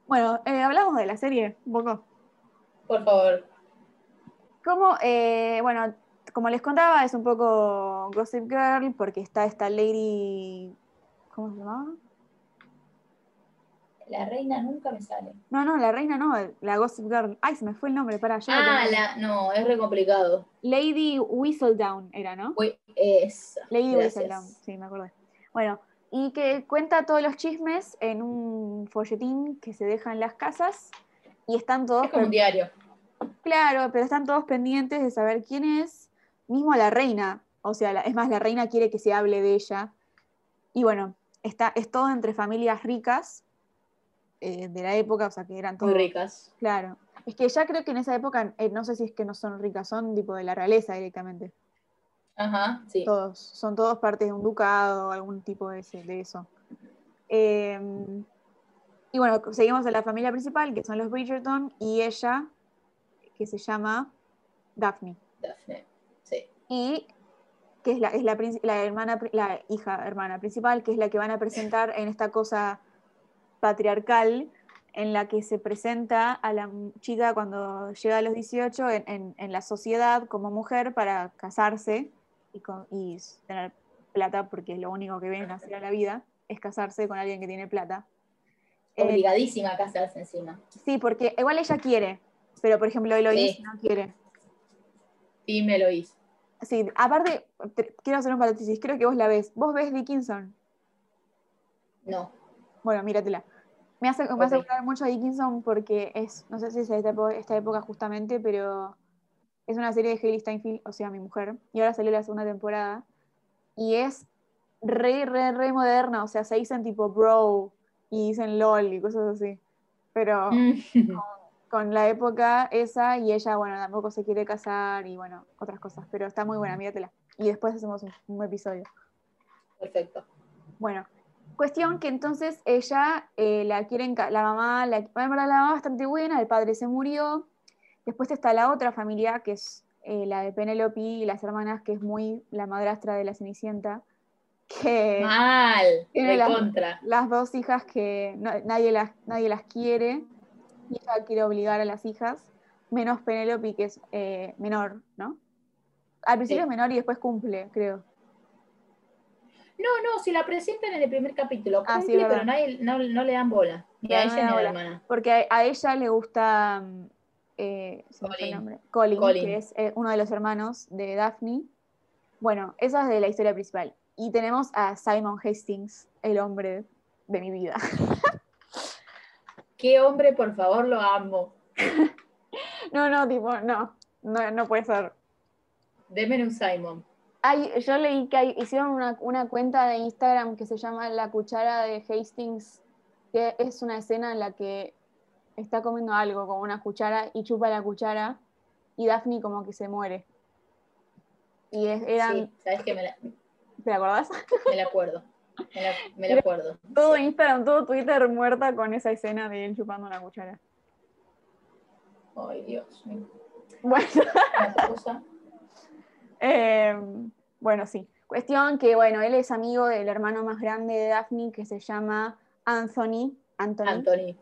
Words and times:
Bueno, 0.09 0.41
eh, 0.45 0.63
hablamos 0.63 0.97
de 0.97 1.07
la 1.07 1.17
serie 1.17 1.57
un 1.67 1.73
poco. 1.73 2.05
Por 2.89 3.05
favor. 3.05 3.45
Como, 4.65 4.97
eh, 5.03 5.61
bueno, 5.63 5.95
como 6.33 6.49
les 6.49 6.63
contaba, 6.63 7.05
es 7.05 7.15
un 7.15 7.23
poco 7.23 8.11
Gossip 8.13 8.49
Girl, 8.49 8.93
porque 8.97 9.21
está 9.21 9.45
esta 9.45 9.71
lady. 9.71 10.77
¿Cómo 11.33 11.53
se 11.53 11.59
llamaba? 11.59 11.87
La 14.09 14.27
reina 14.27 14.61
nunca 14.61 14.91
me 14.91 15.01
sale. 15.01 15.33
No, 15.51 15.65
no, 15.65 15.77
la 15.77 15.91
reina 15.91 16.19
no, 16.19 16.35
la 16.61 16.77
Gossip 16.77 17.07
Girl. 17.07 17.39
Ay, 17.41 17.57
se 17.57 17.65
me 17.65 17.75
fue 17.75 17.89
el 17.89 17.95
nombre, 17.95 18.19
para 18.19 18.37
allá. 18.37 18.53
Ah, 18.55 18.87
la, 18.91 19.17
no, 19.17 19.53
es 19.53 19.67
re 19.67 19.79
complicado. 19.79 20.45
Lady 20.63 21.19
Whistledown 21.19 22.11
era, 22.13 22.37
¿no? 22.37 22.55
es. 22.97 23.59
Lady 23.71 23.97
Whistledown, 23.97 24.45
sí, 24.63 24.77
me 24.77 24.87
acuerdo. 24.87 25.11
Bueno, 25.53 25.81
y 26.11 26.33
que 26.33 26.67
cuenta 26.67 27.07
todos 27.07 27.23
los 27.23 27.37
chismes 27.37 27.97
en 28.01 28.21
un 28.21 28.87
folletín 28.89 29.59
que 29.61 29.73
se 29.73 29.85
deja 29.85 30.13
en 30.13 30.21
las 30.21 30.35
casas 30.35 30.91
y 31.47 31.57
están 31.57 31.87
todos... 31.87 32.05
Es 32.05 32.11
como 32.11 32.25
un 32.25 32.31
diario. 32.31 32.69
Claro, 33.43 33.91
pero 33.93 34.05
están 34.05 34.27
todos 34.27 34.45
pendientes 34.45 35.03
de 35.03 35.11
saber 35.11 35.45
quién 35.45 35.65
es, 35.65 36.11
mismo 36.47 36.75
la 36.75 36.91
reina, 36.91 37.43
o 37.63 37.73
sea, 37.73 38.01
es 38.03 38.15
más, 38.15 38.29
la 38.29 38.39
reina 38.39 38.69
quiere 38.69 38.91
que 38.91 38.99
se 38.99 39.15
hable 39.15 39.41
de 39.41 39.55
ella. 39.55 39.93
Y 40.75 40.83
bueno, 40.83 41.15
está, 41.43 41.73
es 41.75 41.91
todo 41.91 42.11
entre 42.11 42.35
familias 42.35 42.83
ricas 42.83 43.44
eh, 44.45 44.69
de 44.69 44.83
la 44.83 44.95
época, 44.95 45.29
o 45.29 45.31
sea, 45.31 45.47
que 45.47 45.59
eran 45.59 45.79
todas... 45.79 45.95
Muy 45.95 46.05
ricas. 46.05 46.53
Claro. 46.59 46.99
Es 47.25 47.35
que 47.35 47.49
ya 47.49 47.65
creo 47.65 47.83
que 47.83 47.93
en 47.93 47.97
esa 47.97 48.15
época, 48.15 48.53
eh, 48.59 48.69
no 48.69 48.85
sé 48.85 48.95
si 48.95 49.05
es 49.05 49.13
que 49.13 49.25
no 49.25 49.33
son 49.33 49.59
ricas, 49.59 49.89
son 49.89 50.15
tipo 50.15 50.35
de 50.35 50.45
la 50.45 50.55
realeza 50.55 50.93
directamente. 50.93 51.51
Ajá, 52.37 52.83
sí. 52.87 53.07
Todos, 53.07 53.39
son 53.39 53.75
todos 53.75 53.99
partes 54.01 54.29
de 54.29 54.35
un 54.35 54.43
ducado, 54.43 55.13
algún 55.13 55.41
tipo 55.41 55.71
de, 55.71 55.81
eso. 56.21 56.47
Em, 57.29 58.23
y 59.13 59.19
bueno, 59.19 59.41
seguimos 59.53 59.87
a 59.87 59.91
la 59.91 60.03
familia 60.03 60.31
principal, 60.31 60.75
que 60.75 60.85
son 60.85 60.99
los 60.99 61.11
Bridgerton, 61.11 61.73
y 61.79 62.03
ella, 62.03 62.47
que 63.39 63.47
se 63.47 63.57
llama 63.57 64.13
Daphne. 64.77 65.17
Daphne, 65.41 65.87
sí. 66.23 66.45
Y 66.69 67.07
que 67.83 67.93
es 67.93 67.99
la, 67.99 68.09
es 68.09 68.23
la, 68.23 68.37
la, 68.63 68.85
hermana, 68.85 69.19
la 69.33 69.63
hija 69.71 70.07
hermana 70.07 70.39
principal, 70.39 70.83
que 70.83 70.93
es 70.93 70.99
la 70.99 71.09
que 71.09 71.17
van 71.17 71.31
a 71.31 71.39
presentar 71.39 71.95
en 71.97 72.09
esta 72.09 72.31
cosa 72.31 72.81
patriarcal 73.65 74.51
en 74.93 75.15
la 75.15 75.27
que 75.27 75.41
se 75.41 75.59
presenta 75.59 76.33
a 76.33 76.53
la 76.53 76.71
chica 77.01 77.33
cuando 77.33 77.93
llega 77.95 78.19
a 78.19 78.21
los 78.21 78.35
18 78.35 78.91
en, 78.91 79.35
en 79.39 79.53
la 79.53 79.63
sociedad 79.63 80.27
como 80.29 80.51
mujer 80.51 80.93
para 80.93 81.31
casarse 81.39 82.11
y, 82.91 83.17
tener 83.47 83.73
plata, 84.13 84.51
porque 84.51 84.75
es 84.75 84.79
lo 84.79 84.91
único 84.91 85.19
que 85.19 85.31
viene 85.31 85.51
a 85.51 85.55
hacer 85.55 85.75
a 85.75 85.81
la 85.81 85.91
vida, 85.91 86.23
es 86.47 86.61
casarse 86.61 87.09
con 87.09 87.17
alguien 87.17 87.41
que 87.41 87.47
tiene 87.47 87.67
plata. 87.67 88.05
Eh, 88.97 89.05
Obligadísima 89.05 89.71
a 89.71 89.77
casarse 89.79 90.21
encima. 90.21 90.61
Sí, 90.85 90.99
porque 90.99 91.35
igual 91.39 91.59
ella 91.59 91.79
quiere, 91.79 92.21
pero 92.61 92.79
por 92.79 92.89
ejemplo 92.89 93.17
Eloís 93.17 93.61
no 93.61 93.81
quiere. 93.81 94.13
Dime 95.47 95.77
Eloís. 95.77 96.15
Sí, 96.61 96.87
aparte, 96.97 97.47
quiero 98.03 98.19
hacer 98.19 98.35
un 98.35 98.39
paréntesis, 98.39 98.79
creo 98.79 98.99
que 98.99 99.07
vos 99.07 99.17
la 99.17 99.27
ves. 99.27 99.53
¿Vos 99.55 99.73
ves 99.73 99.91
Dickinson? 99.91 100.55
No. 102.05 102.31
Bueno, 102.85 103.03
míratela. 103.03 103.43
Me 104.05 104.11
hace, 104.11 104.25
me 104.35 104.45
hace 104.45 104.57
acordar 104.57 104.85
mucho 104.85 105.07
a 105.07 105.09
Dickinson 105.09 105.63
porque 105.63 106.13
es, 106.15 106.45
no 106.51 106.59
sé 106.59 106.71
si 106.71 106.81
es 106.81 106.91
esta, 106.91 107.15
esta 107.33 107.57
época 107.57 107.81
justamente, 107.81 108.39
pero 108.39 108.95
es 109.67 109.79
una 109.79 109.95
serie 109.95 110.11
de 110.11 110.21
Hailey 110.23 110.41
Steinfeld, 110.41 110.83
o 110.85 110.93
sea, 110.93 111.09
mi 111.09 111.21
mujer, 111.21 111.57
y 111.73 111.81
ahora 111.81 111.95
salió 111.95 112.13
la 112.13 112.23
segunda 112.23 112.45
temporada, 112.45 113.03
y 113.77 113.95
es 113.95 114.27
re, 114.83 115.25
re, 115.25 115.53
re 115.53 115.73
moderna, 115.73 116.23
o 116.23 116.29
sea, 116.29 116.45
se 116.45 116.57
dicen 116.57 116.83
tipo 116.83 117.09
bro, 117.09 117.73
y 118.11 118.29
dicen 118.29 118.59
lol 118.59 118.93
y 118.93 119.01
cosas 119.01 119.37
así, 119.37 119.59
pero 120.13 120.51
con, 121.71 121.95
la 121.95 122.07
época 122.11 122.69
esa, 122.73 123.17
y 123.17 123.33
ella, 123.33 123.57
bueno, 123.57 123.77
tampoco 123.77 124.11
se 124.11 124.23
quiere 124.23 124.45
casar, 124.45 125.07
y 125.07 125.17
bueno, 125.17 125.47
otras 125.59 125.81
cosas, 125.81 126.07
pero 126.11 126.27
está 126.27 126.45
muy 126.45 126.59
buena, 126.59 126.77
míratela, 126.77 127.11
y 127.39 127.47
después 127.47 127.75
hacemos 127.75 128.05
un, 128.27 128.45
episodio. 128.45 128.85
Perfecto. 129.81 130.25
Bueno, 130.79 131.07
Cuestión 131.57 131.99
que 131.99 132.09
entonces 132.09 132.61
ella 132.65 133.29
eh, 133.37 133.65
la 133.65 133.87
quieren, 133.87 134.15
la 134.17 134.43
mamá, 134.43 134.87
la, 134.87 135.01
la 135.15 135.29
mamá 135.29 135.73
bastante 135.73 136.07
buena, 136.07 136.41
el 136.41 136.47
padre 136.47 136.75
se 136.75 136.87
murió, 136.87 137.47
Después 138.07 138.31
está 138.31 138.53
la 138.53 138.71
otra 138.71 138.93
familia, 138.93 139.41
que 139.41 139.53
es 139.53 139.85
eh, 140.03 140.27
la 140.27 140.43
de 140.43 140.53
Penelope 140.53 141.01
y 141.01 141.25
las 141.25 141.43
hermanas, 141.43 141.83
que 141.83 141.93
es 141.93 142.03
muy 142.03 142.43
la 142.51 142.67
madrastra 142.67 143.15
de 143.15 143.25
la 143.25 143.35
Cenicienta. 143.35 144.03
Que 144.81 145.21
Mal, 145.23 146.09
de 146.15 146.37
las, 146.39 146.49
contra. 146.49 146.99
Las 147.03 147.29
dos 147.29 147.55
hijas 147.55 147.85
que 147.85 148.35
nadie, 148.39 148.93
las, 148.93 149.13
nadie 149.27 149.51
las 149.51 149.63
quiere 149.65 150.25
y 150.89 150.97
ella 150.97 151.25
quiere 151.27 151.43
obligar 151.43 151.83
a 151.83 151.85
las 151.85 152.07
hijas, 152.07 152.43
menos 152.91 153.21
Penelope, 153.21 153.75
que 153.75 153.85
es 153.85 154.01
eh, 154.11 154.55
menor, 154.57 155.03
¿no? 155.19 155.37
Al 156.23 156.39
principio 156.39 156.63
es 156.63 156.69
menor 156.69 156.91
y 156.93 156.97
después 156.97 157.19
cumple, 157.19 157.69
creo. 157.73 158.03
No, 159.79 159.89
no, 160.03 160.23
si 160.23 160.31
la 160.31 160.47
presentan 160.47 160.93
en 160.95 161.03
el 161.03 161.11
primer 161.11 161.35
capítulo, 161.35 161.83
ah, 161.87 161.97
cumple, 161.99 162.27
pero 162.27 162.45
no, 162.45 163.25
le 163.25 163.33
dan 163.33 163.51
bola. 163.51 163.85
Ni 164.01 164.15
a 164.15 164.25
ella 164.25 164.35
ni 164.35 164.41
a 164.41 164.55
la 164.55 164.69
hermana. 164.69 165.03
Porque 165.07 165.47
a, 165.51 165.65
ella 165.65 165.95
le 165.97 166.09
gusta 166.09 166.81
mm, 166.81 167.07
eh, 167.59 168.05
Colin. 168.91 169.21
que 169.21 169.57
es 169.57 169.75
eh, 169.77 169.93
uno 169.97 170.11
de 170.11 170.17
los 170.17 170.31
hermanos 170.31 170.87
de 170.91 171.15
Daphne. 171.15 171.63
Bueno, 172.41 172.75
esa 172.79 173.03
es 173.03 173.09
de 173.09 173.21
la 173.21 173.29
historia 173.29 173.53
principal. 173.53 173.95
Y 174.17 174.31
tenemos 174.31 174.71
a 174.75 174.97
Simon 174.97 175.39
Hastings, 175.43 176.09
el 176.23 176.39
hombre 176.39 176.85
de 177.27 177.41
mi 177.41 177.51
vida. 177.51 177.75
¿Qué 179.77 180.01
hombre, 180.01 180.33
por 180.33 180.55
favor, 180.55 180.87
lo 180.87 181.01
amo? 181.01 181.53
no, 182.93 183.09
no, 183.09 183.29
tipo, 183.29 183.59
no, 183.61 183.95
no, 184.23 184.67
puede 184.67 184.85
ser. 184.85 185.13
Deme 186.09 186.43
un 186.43 186.51
Simon. 186.51 187.05
Yo 187.81 187.99
leí 187.99 188.29
que 188.29 188.55
hicieron 188.59 188.91
una, 188.91 189.17
una, 189.21 189.49
cuenta 189.49 189.87
de 189.87 189.97
Instagram 189.99 190.57
que 190.57 190.67
se 190.67 190.77
llama 190.77 191.11
La 191.11 191.31
Cuchara 191.31 191.83
de 191.83 192.03
Hastings, 192.09 192.81
que 193.33 193.55
es 193.59 193.83
una 193.83 193.99
escena 193.99 194.33
en 194.33 194.39
la 194.39 194.53
que 194.53 194.95
está 195.57 195.83
comiendo 195.83 196.13
algo 196.13 196.47
con 196.47 196.61
una 196.61 196.81
cuchara 196.81 197.31
y 197.35 197.45
chupa 197.45 197.69
la 197.69 197.83
cuchara 197.83 198.39
y 198.97 199.07
Daphne 199.07 199.41
como 199.41 199.65
que 199.65 199.73
se 199.73 199.89
muere. 199.89 200.25
Y 201.71 201.87
es, 201.87 202.03
eran... 202.07 202.33
Sí, 202.33 202.53
¿sabes 202.65 202.83
qué? 202.85 202.95
Me 202.95 203.03
la... 203.03 203.17
¿Te 203.83 203.93
acordás? 203.93 204.29
Me 204.71 204.77
la 204.77 204.85
acuerdo. 204.85 205.23
Me 206.17 206.29
la, 206.29 206.41
acuerdo. 206.41 206.79
Todo 206.95 207.17
Instagram, 207.17 207.65
todo 207.65 207.87
Twitter 207.87 208.29
muerta 208.29 208.75
con 208.75 208.95
esa 208.95 209.13
escena 209.13 209.49
de 209.49 209.67
él 209.67 209.77
chupando 209.77 210.07
una 210.07 210.21
cuchara. 210.21 210.59
Ay, 212.37 212.63
Dios 212.63 213.05
Bueno. 213.83 214.07
Em, 216.47 217.31
bueno, 217.59 217.87
sí. 217.87 218.07
Cuestión 218.27 218.79
que, 218.79 218.95
bueno, 218.97 219.23
él 219.23 219.33
es 219.33 219.51
amigo 219.51 219.87
del 219.87 220.09
hermano 220.09 220.45
más 220.45 220.61
grande 220.61 220.93
de 220.93 221.09
Daphne 221.09 221.53
que 221.53 221.65
se 221.65 221.81
llama 221.81 222.39
Anthony. 222.67 223.35
Anthony. 223.57 223.89
Anthony. 223.89 224.37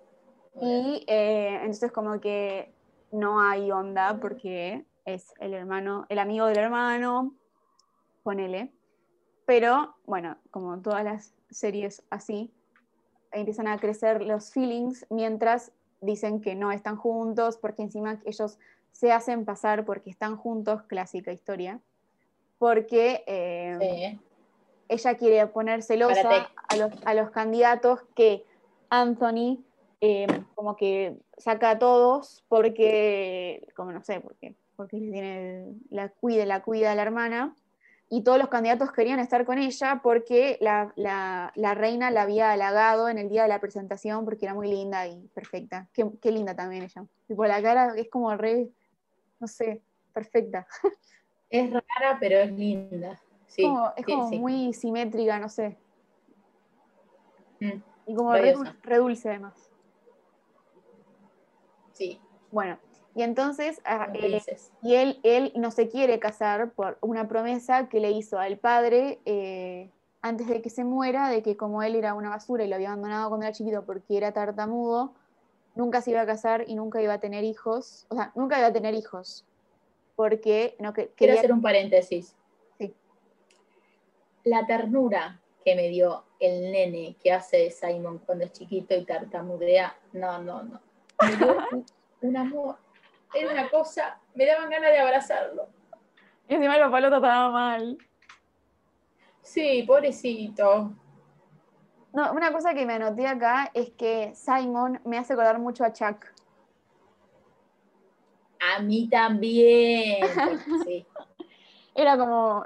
Y 0.61 1.05
eh, 1.07 1.59
entonces 1.61 1.93
como 1.93 2.21
que 2.21 2.75
no 3.13 3.41
hay 3.41 3.71
onda 3.71 4.19
porque 4.21 4.85
es 5.05 5.33
el 5.39 5.55
hermano, 5.55 6.07
el 6.09 6.19
amigo 6.19 6.47
del 6.47 6.59
hermano, 6.59 7.37
ponele. 8.25 8.73
Pero 9.47 9.95
bueno, 10.05 10.39
como 10.51 10.81
todas 10.81 11.05
las 11.05 11.35
series 11.51 12.03
así, 12.11 12.53
empiezan 13.31 13.69
a 13.69 13.79
crecer 13.79 14.23
los 14.23 14.53
feelings 14.53 15.07
mientras 15.09 15.71
dicen 16.01 16.41
que 16.41 16.57
no 16.57 16.73
están 16.73 16.97
juntos, 16.97 17.59
porque 17.59 17.83
encima 17.83 18.21
ellos 18.25 18.59
se 18.91 19.13
hacen 19.13 19.45
pasar 19.45 19.85
porque 19.85 20.11
están 20.11 20.37
juntos, 20.37 20.83
clásica 20.83 21.33
historia, 21.33 21.81
porque 22.63 23.25
eh, 23.27 24.17
ella 24.89 25.15
quiere 25.17 25.45
poner 25.49 25.83
celosa 25.83 26.49
a 26.69 26.77
los, 26.77 26.93
a 27.05 27.13
los 27.13 27.31
candidatos 27.33 27.99
que 28.15 28.45
Anthony 28.89 29.59
eh, 30.01 30.29
como 30.55 30.77
que 30.77 31.17
saca 31.39 31.71
a 31.71 31.79
todos 31.81 32.45
porque, 32.49 33.67
como 33.75 33.91
no 33.91 34.01
sé, 34.05 34.21
porque, 34.21 34.55
porque 34.77 34.99
tiene, 34.99 35.75
la 35.91 36.11
cuida, 36.11 36.47
la 36.47 36.63
cuida 36.63 36.93
a 36.93 36.95
la 36.95 37.03
hermana, 37.03 37.57
y 38.09 38.23
todos 38.23 38.39
los 38.39 38.49
candidatos 38.49 38.93
querían 38.93 39.19
estar 39.19 39.45
con 39.45 39.59
ella 39.59 39.99
porque 40.01 40.57
la, 40.61 41.53
reina 41.75 42.13
la 42.13 42.23
había 42.23 42.53
halagado 42.53 43.09
en 43.09 43.19
el 43.19 43.29
día 43.29 43.43
de 43.43 43.49
la 43.49 43.59
presentación 43.59 44.25
porque 44.25 44.45
era 44.47 44.55
muy 44.55 44.69
linda 44.69 45.09
y 45.09 45.27
perfecta. 45.35 45.89
Qué, 45.93 46.31
linda 46.31 46.55
también 46.55 46.85
ella. 46.85 47.05
Tipo, 47.27 47.45
la 47.45 47.61
cara 47.61 47.95
es 47.97 48.09
como 48.09 48.37
re, 48.37 48.69
no 49.41 49.49
sé, 49.49 49.83
perfecta. 50.13 50.65
Es 51.53 51.71
rara, 51.71 52.17
pero 52.19 52.39
es 52.39 52.51
linda. 52.51 53.21
Sí, 53.47 53.63
es 53.97 54.07
como 54.07 54.31
muy 54.31 54.73
simétrica, 54.73 55.39
no 55.39 55.51
sé. 55.51 55.77
Mm, 57.61 57.83
y 58.07 58.15
como 58.15 58.33
re, 58.33 58.55
re, 58.83 58.97
dulce 58.97 59.29
además. 59.29 59.71
Sí. 61.93 62.19
Bueno, 62.51 62.79
y 63.15 63.23
entonces, 63.23 63.83
ah, 63.85 64.09
eh, 64.15 64.41
y 64.81 64.95
él, 64.95 65.21
él 65.23 65.53
no 65.55 65.71
se 65.71 65.89
quiere 65.89 66.19
casar 66.19 66.73
por 66.73 66.97
una 67.03 67.29
promesa 67.29 67.91
que 67.91 68.01
le 68.01 68.13
hizo 68.13 68.39
al 68.39 68.57
padre 68.57 69.21
eh, 69.27 69.91
antes 70.23 70.47
de 70.47 70.63
que 70.63 70.71
se 70.71 70.85
muera, 70.85 71.29
de 71.29 71.43
que 71.43 71.59
como 71.59 71.83
él 71.83 71.97
era 71.97 72.15
una 72.15 72.31
basura 72.31 72.65
y 72.65 72.69
lo 72.69 72.77
había 72.77 72.89
abandonado 72.89 73.29
cuando 73.29 73.45
era 73.45 73.55
chiquito 73.55 73.85
porque 73.85 74.17
era 74.17 74.33
tartamudo, 74.33 75.13
nunca 75.75 76.01
se 76.01 76.13
iba 76.13 76.23
a 76.23 76.27
casar 76.27 76.65
y 76.67 76.75
nunca 76.75 77.03
iba 77.03 77.13
a 77.13 77.21
tener 77.21 77.45
hijos, 77.45 78.07
o 78.09 78.15
sea, 78.15 78.33
nunca 78.35 78.57
iba 78.57 78.69
a 78.69 78.73
tener 78.73 78.95
hijos, 78.95 79.45
porque 80.23 80.77
no 80.79 80.93
que, 80.93 81.09
Quiero 81.17 81.35
hacer 81.35 81.53
un 81.53 81.61
paréntesis. 81.61 82.37
Sí. 82.79 82.95
La 84.45 84.65
ternura 84.67 85.41
que 85.65 85.75
me 85.75 85.89
dio 85.89 86.23
el 86.39 86.71
nene 86.71 87.17
que 87.21 87.33
hace 87.33 87.73
Simon 87.73 88.19
cuando 88.19 88.45
es 88.45 88.53
chiquito 88.53 88.95
y 88.95 89.05
tartamudea, 89.05 89.97
no, 90.13 90.41
no, 90.41 90.63
no 90.63 90.81
un, 92.21 92.37
amor. 92.37 92.77
Era 93.35 93.51
una 93.51 93.69
cosa, 93.69 94.21
me 94.37 94.47
daban 94.47 94.71
ganas 94.71 94.93
de 94.93 94.99
abrazarlo. 95.01 95.67
Y 96.49 96.55
encima 96.55 96.77
el 96.77 96.83
papá 96.83 97.01
lo 97.01 97.09
trataba 97.09 97.51
mal. 97.51 97.99
Sí, 99.41 99.83
pobrecito. 99.83 100.93
No, 102.13 102.33
una 102.33 102.53
cosa 102.53 102.75
que 102.75 102.87
me 102.87 102.93
anoté 102.93 103.27
acá 103.27 103.73
es 103.75 103.91
que 103.91 104.33
Simon 104.37 105.01
me 105.05 105.19
hace 105.19 105.33
acordar 105.33 105.59
mucho 105.59 105.85
a 105.85 105.93
Chuck. 105.93 106.32
A 108.71 108.81
mí 108.81 109.09
también. 109.09 110.19
Era 111.95 112.17
como 112.17 112.65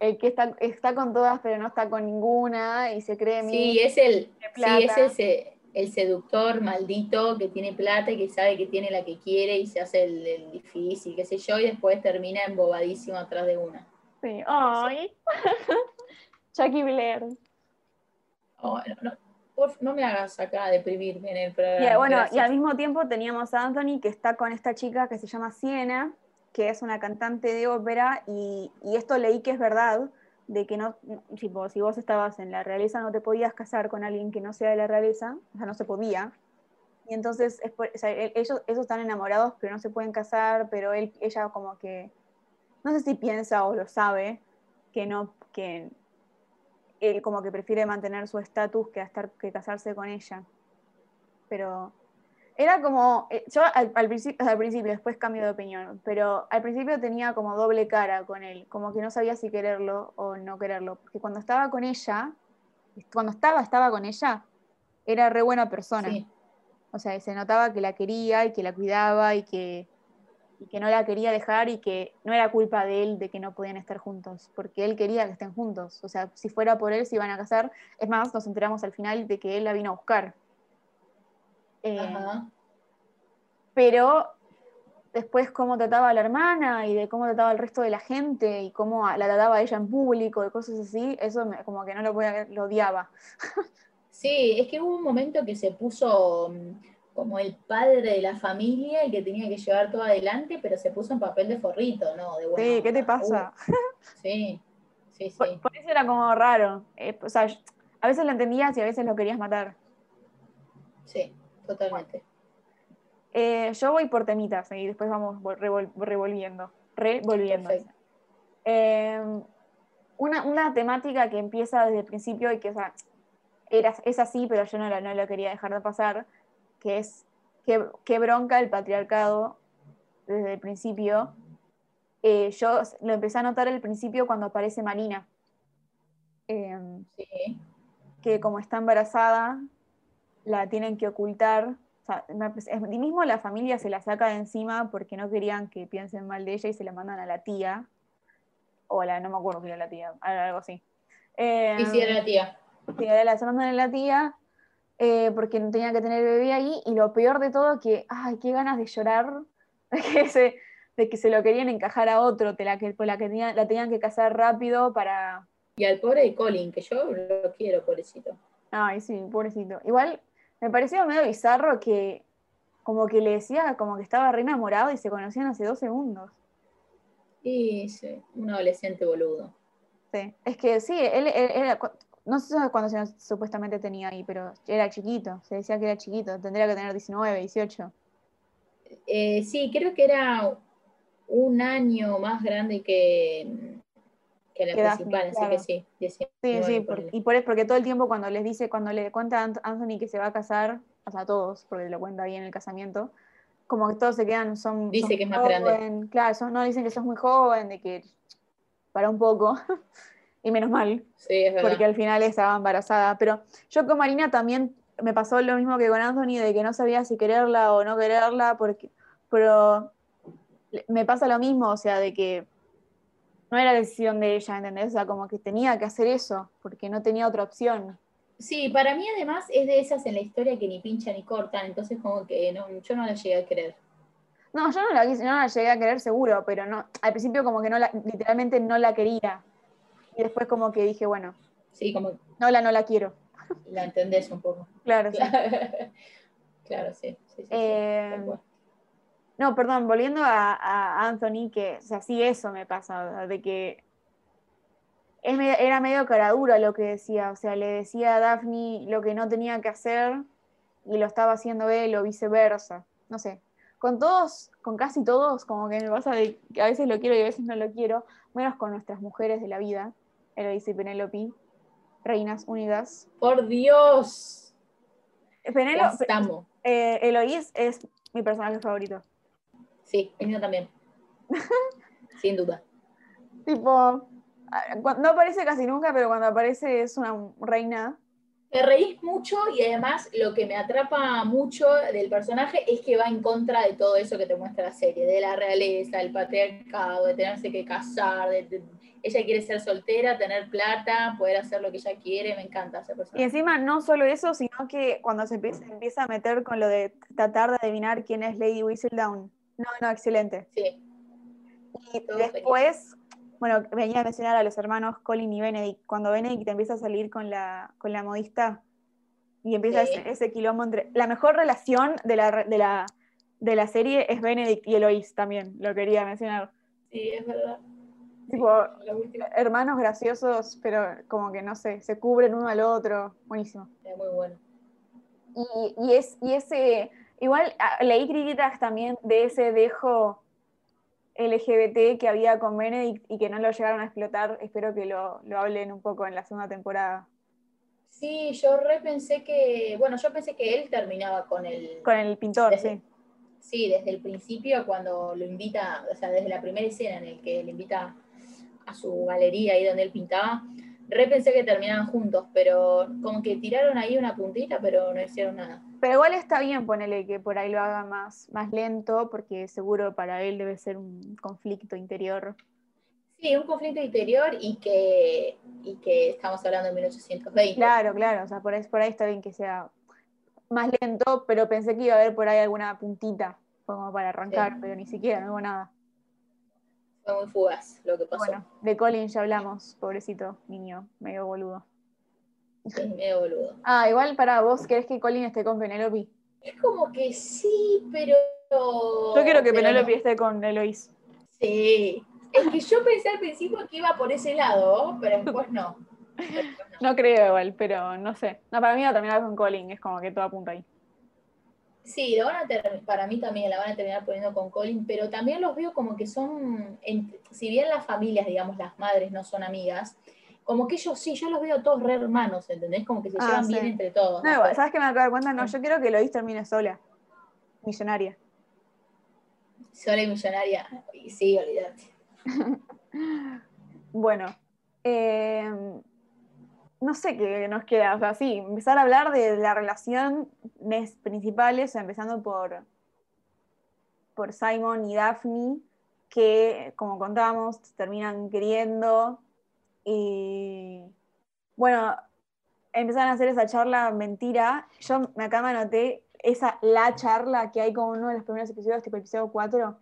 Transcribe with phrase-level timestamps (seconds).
[0.00, 3.78] el que está, está con todas pero no está con ninguna y se cree Sí,
[3.78, 8.66] es el, sí, es ese, el seductor maldito que tiene plata y que sabe que
[8.66, 12.44] tiene la que quiere y se hace el, difícil, qué sé yo, y después termina
[12.44, 13.86] embobadísimo atrás de una.
[14.22, 15.12] Sí, ay.
[16.52, 17.24] Chucky Blair.
[18.60, 19.23] Oh, no, no,
[19.94, 21.92] me hagas acá deprimirme en el programa.
[21.92, 25.18] Y, bueno, y al mismo tiempo teníamos a Anthony que está con esta chica que
[25.18, 26.12] se llama Siena,
[26.52, 30.10] que es una cantante de ópera, y, y esto leí que es verdad
[30.46, 30.96] de que no,
[31.38, 34.52] tipo, si vos estabas en la realeza no te podías casar con alguien que no
[34.52, 36.32] sea de la realeza, o sea, no se podía.
[37.08, 37.60] Y entonces
[38.34, 42.10] ellos, están enamorados, pero no se pueden casar, pero él, ella como que,
[42.82, 44.40] no sé si piensa o lo sabe,
[44.92, 45.90] que no, que
[47.10, 50.42] él como que prefiere mantener su estatus que, estar, que casarse con ella.
[51.48, 51.92] Pero
[52.56, 57.00] Era como, eh, yo al, principio, al principio, después cambio de opinión, pero al principio
[57.00, 60.96] tenía como doble cara con él, como que no sabía si quererlo o no quererlo,
[60.96, 62.32] porque cuando estaba con ella,
[63.12, 64.44] cuando estaba, estaba con ella,
[65.04, 66.08] era re buena persona.
[66.92, 69.88] O sea, se notaba que la quería y que la cuidaba y que,
[70.58, 73.40] y que no la quería dejar y que no era culpa de él de que
[73.40, 76.02] no podían estar juntos, porque él quería que estén juntos.
[76.02, 77.72] O sea, si fuera por él se iban a casar.
[77.98, 80.34] Es más, nos enteramos al final de que él la vino a buscar.
[81.82, 82.14] Eh,
[83.74, 84.28] pero
[85.12, 88.62] después cómo trataba a la hermana y de cómo trataba al resto de la gente
[88.62, 92.02] y cómo la trataba a ella en público, de cosas así, eso como que no
[92.02, 93.10] lo, podía, lo odiaba.
[94.10, 98.36] Sí, es que hubo un momento que se puso mm, como el padre de la
[98.36, 102.16] familia y que tenía que llevar todo adelante, pero se puso en papel de forrito,
[102.16, 102.36] ¿no?
[102.38, 103.52] De sí, ¿qué te pasa?
[104.22, 104.60] sí,
[105.12, 105.36] sí, sí.
[105.62, 106.82] Por, eso era como raro.
[106.96, 107.46] Eh, o sea,
[108.00, 109.76] a veces lo entendías y a veces lo querías matar.
[111.04, 111.32] Sí,
[111.66, 112.22] totalmente.
[113.32, 115.38] Eh, yo voy por temitas y después vamos
[115.96, 116.70] revolviendo.
[116.96, 117.70] Revolviendo.
[118.64, 119.22] Eh,
[120.18, 122.92] una, temática que empieza desde el principio y que o sea,
[123.70, 126.26] era, es así, pero yo no lo, no lo quería dejar de pasar,
[126.84, 127.24] que es
[127.64, 129.56] que, bronca el patriarcado
[130.28, 131.32] desde el principio.
[132.22, 135.26] Eh, yo lo empecé a notar al principio cuando aparece Marina.
[136.46, 139.60] Que como está embarazada,
[140.44, 145.16] la tienen que ocultar o sea, mismo la familia se la saca de encima porque
[145.16, 147.86] no querían que piensen mal de ella y se la mandan a la tía.
[148.88, 150.82] O a la, no me acuerdo quién era la tía, algo así.
[151.38, 152.58] Eh, y sí, era la tía.
[152.98, 154.34] Sí, la, se mandan a la tía
[154.98, 156.80] eh, porque no tenía que tener bebé ahí.
[156.86, 159.40] Y lo peor de todo, que, ay, qué ganas de llorar,
[159.90, 160.56] de que se,
[160.96, 163.66] de que se lo querían encajar a otro, de la que, la, que tenía, la
[163.66, 165.46] tenían que casar rápido para.
[165.76, 168.36] Y al pobre de Colin, que yo lo quiero, pobrecito.
[168.70, 169.80] Ay, sí, pobrecito.
[169.84, 170.20] Igual
[170.60, 172.22] me pareció medio bizarro que
[172.82, 176.30] como que le decía como que estaba re enamorado y se conocían hace dos segundos.
[177.42, 179.52] Y sí, un adolescente boludo.
[180.12, 181.78] Sí, es que sí, él, era,
[182.24, 186.40] no sé cuántos años supuestamente tenía ahí, pero era chiquito, se decía que era chiquito,
[186.40, 187.92] tendría que tener 19, 18.
[189.06, 190.56] Eh, sí, creo que era
[191.28, 193.80] un año más grande que,
[194.54, 195.48] que la principal, así
[195.98, 196.18] que sí.
[196.42, 199.42] sí, sí, y por eso, porque todo el tiempo cuando les dice, cuando le cuenta
[199.42, 202.36] a Anthony que se va a casar, o sea, a todos, porque lo cuenta ahí
[202.36, 203.10] en el casamiento,
[203.66, 204.90] como que todos se quedan, son.
[204.90, 206.08] Dice que es más grande.
[206.10, 208.04] Claro, no dicen que sos muy joven, de que
[208.92, 209.56] para un poco,
[210.44, 213.16] y menos mal, sí, es porque al final estaba embarazada.
[213.18, 216.72] Pero yo con Marina también me pasó lo mismo que con Anthony, de que no
[216.74, 218.90] sabía si quererla o no quererla, porque,
[219.30, 219.90] pero
[220.86, 222.46] me pasa lo mismo, o sea, de que
[223.50, 224.88] no era decisión de ella, ¿entendés?
[224.88, 227.98] O sea, como que tenía que hacer eso, porque no tenía otra opción.
[228.38, 231.66] Sí, para mí además es de esas en la historia que ni pincha ni cortan,
[231.66, 233.74] entonces como que no, yo no la llegué a querer.
[234.52, 237.62] No, yo no la, no la llegué a querer seguro, pero no, al principio como
[237.62, 239.42] que no la, literalmente no la quería.
[240.16, 241.34] Y después como que dije, bueno,
[241.72, 243.12] sí, como no la no la quiero.
[243.70, 244.68] La entendés un poco.
[244.84, 245.18] Claro, sí.
[246.64, 247.16] claro, sí.
[247.26, 248.24] sí, eh,
[249.36, 253.82] no, perdón, volviendo a, Anthony, que, o sea, sí eso me pasa, de que
[255.22, 259.26] era medio caradura lo que decía, o sea, le decía a Daphne lo que no
[259.28, 260.22] tenía que hacer
[260.84, 263.40] y lo estaba haciendo él o viceversa, no sé.
[263.78, 267.16] Con todos, con casi todos, como que me pasa de que a veces lo quiero
[267.16, 269.92] y a veces no lo quiero, menos con nuestras mujeres de la vida,
[270.36, 271.30] Eloise y Penélope,
[272.04, 273.08] reinas unidas.
[273.18, 274.54] ¡Por Dios!
[275.52, 276.06] Penélope,
[276.62, 279.02] eh, Eloise es mi personaje favorito.
[279.84, 280.68] Sí, el mío también.
[282.20, 282.62] Sin duda.
[283.44, 284.08] Tipo,
[284.98, 287.98] no aparece casi nunca, pero cuando aparece es una reina.
[288.54, 293.06] Te reís mucho y además lo que me atrapa mucho del personaje es que va
[293.06, 297.06] en contra de todo eso que te muestra la serie, de la realeza, del patriarcado,
[297.06, 298.62] de tenerse que casar, de,
[299.02, 302.94] ella quiere ser soltera, tener plata, poder hacer lo que ella quiere, me encanta ese
[302.94, 303.20] personaje.
[303.20, 306.68] Y encima no solo eso, sino que cuando se empieza, empieza a meter con lo
[306.68, 310.46] de tratar de adivinar quién es Lady Whistledown no, no, excelente.
[310.54, 310.80] Sí.
[311.92, 312.96] Y después,
[313.44, 315.80] bueno, venía a mencionar a los hermanos Colin y Benedict.
[315.84, 318.62] Cuando Benedict empieza a salir con la, con la modista
[319.42, 320.88] y empieza ese, quilombo entre.
[320.94, 322.86] La mejor relación de la, de la,
[323.40, 326.52] de la serie es Benedict y Eloise también, lo quería mencionar.
[326.90, 327.58] Sí, es verdad.
[328.30, 328.50] Tipo,
[329.36, 333.14] hermanos graciosos, pero como que no sé, se cubren uno al otro.
[333.26, 333.68] Buenísimo.
[333.84, 334.36] Es muy bueno.
[335.36, 340.23] Y, y, es, y ese Igual ah, leí críticas también de ese dejo
[341.16, 344.38] LGBT que había con Benedict y que no lo llegaron a explotar.
[344.42, 347.08] Espero que lo, hablen un poco en la segunda temporada.
[347.88, 351.80] Sí, yo repensé que, bueno, yo pensé que él terminaba con el...
[351.84, 352.80] Con el pintor, sí.
[353.38, 357.20] Sí, desde el principio cuando lo invita, o sea, desde la primera escena en el
[357.20, 357.94] que le invita
[358.66, 360.42] a su galería ahí donde él pintaba,
[360.88, 365.62] repensé que terminaban juntos, pero como que tiraron ahí una puntita, pero no hicieron nada.
[365.84, 369.94] Pero igual está bien ponerle que por ahí lo haga más, más lento, porque seguro
[369.94, 372.34] para él debe ser un conflicto interior.
[373.20, 377.56] Sí, un conflicto interior y que, y que estamos hablando de 1820.
[377.56, 379.68] Claro, claro, o sea, por ahí, por ahí está bien que sea
[380.48, 384.56] más lento, pero pensé que iba a haber por ahí alguna puntita como para arrancar,
[384.62, 385.70] pero ni siquiera, no hubo nada.
[387.04, 388.24] Fue muy fugaz lo que pasó.
[388.24, 391.62] Bueno, de Colin ya hablamos, pobrecito niño, medio boludo.
[392.64, 393.56] Medio boludo.
[393.62, 396.08] Ah, igual para vos, ¿querés que Colin esté con Penelope?
[396.40, 398.16] Es como que sí, pero.
[398.50, 400.90] Yo quiero que Penelope esté con Eloise.
[401.40, 402.02] Sí.
[402.32, 405.76] Es que yo pensé al principio que iba por ese lado, pero después no.
[406.80, 406.96] no.
[406.96, 408.40] creo igual, pero no sé.
[408.50, 410.64] No, para mí va a terminar con Colin, es como que todo apunta ahí.
[411.84, 412.46] Sí, lo van a
[412.86, 415.96] para mí también la van a terminar poniendo con Colin, pero también los veo como
[415.96, 416.78] que son,
[417.30, 419.96] si bien las familias, digamos, las madres no son amigas,
[420.44, 422.86] como que ellos sí, yo los veo todos re hermanos, ¿entendés?
[422.86, 424.22] Como que se ah, llevan bien entre todos.
[424.22, 425.32] No, ¿sabes qué me acabo de dar cuenta?
[425.32, 426.78] No, yo quiero que Lois termine sola,
[427.62, 428.16] millonaria.
[429.72, 431.94] Sola y millonaria, sí, olvídate.
[433.92, 434.26] bueno,
[434.84, 435.50] eh,
[436.80, 440.28] no sé qué nos queda, o sea, sí, empezar a hablar de la relación
[441.02, 442.62] principales, empezando por,
[444.14, 445.56] por Simon y Daphne,
[446.10, 449.18] que, como contábamos, terminan queriendo.
[449.84, 450.82] Y
[451.56, 451.96] bueno,
[452.72, 454.68] empezaron a hacer esa charla mentira.
[454.80, 458.50] Yo me acá me anoté esa la charla que hay como uno de los primeros
[458.50, 459.78] episodios, tipo el episodio 4,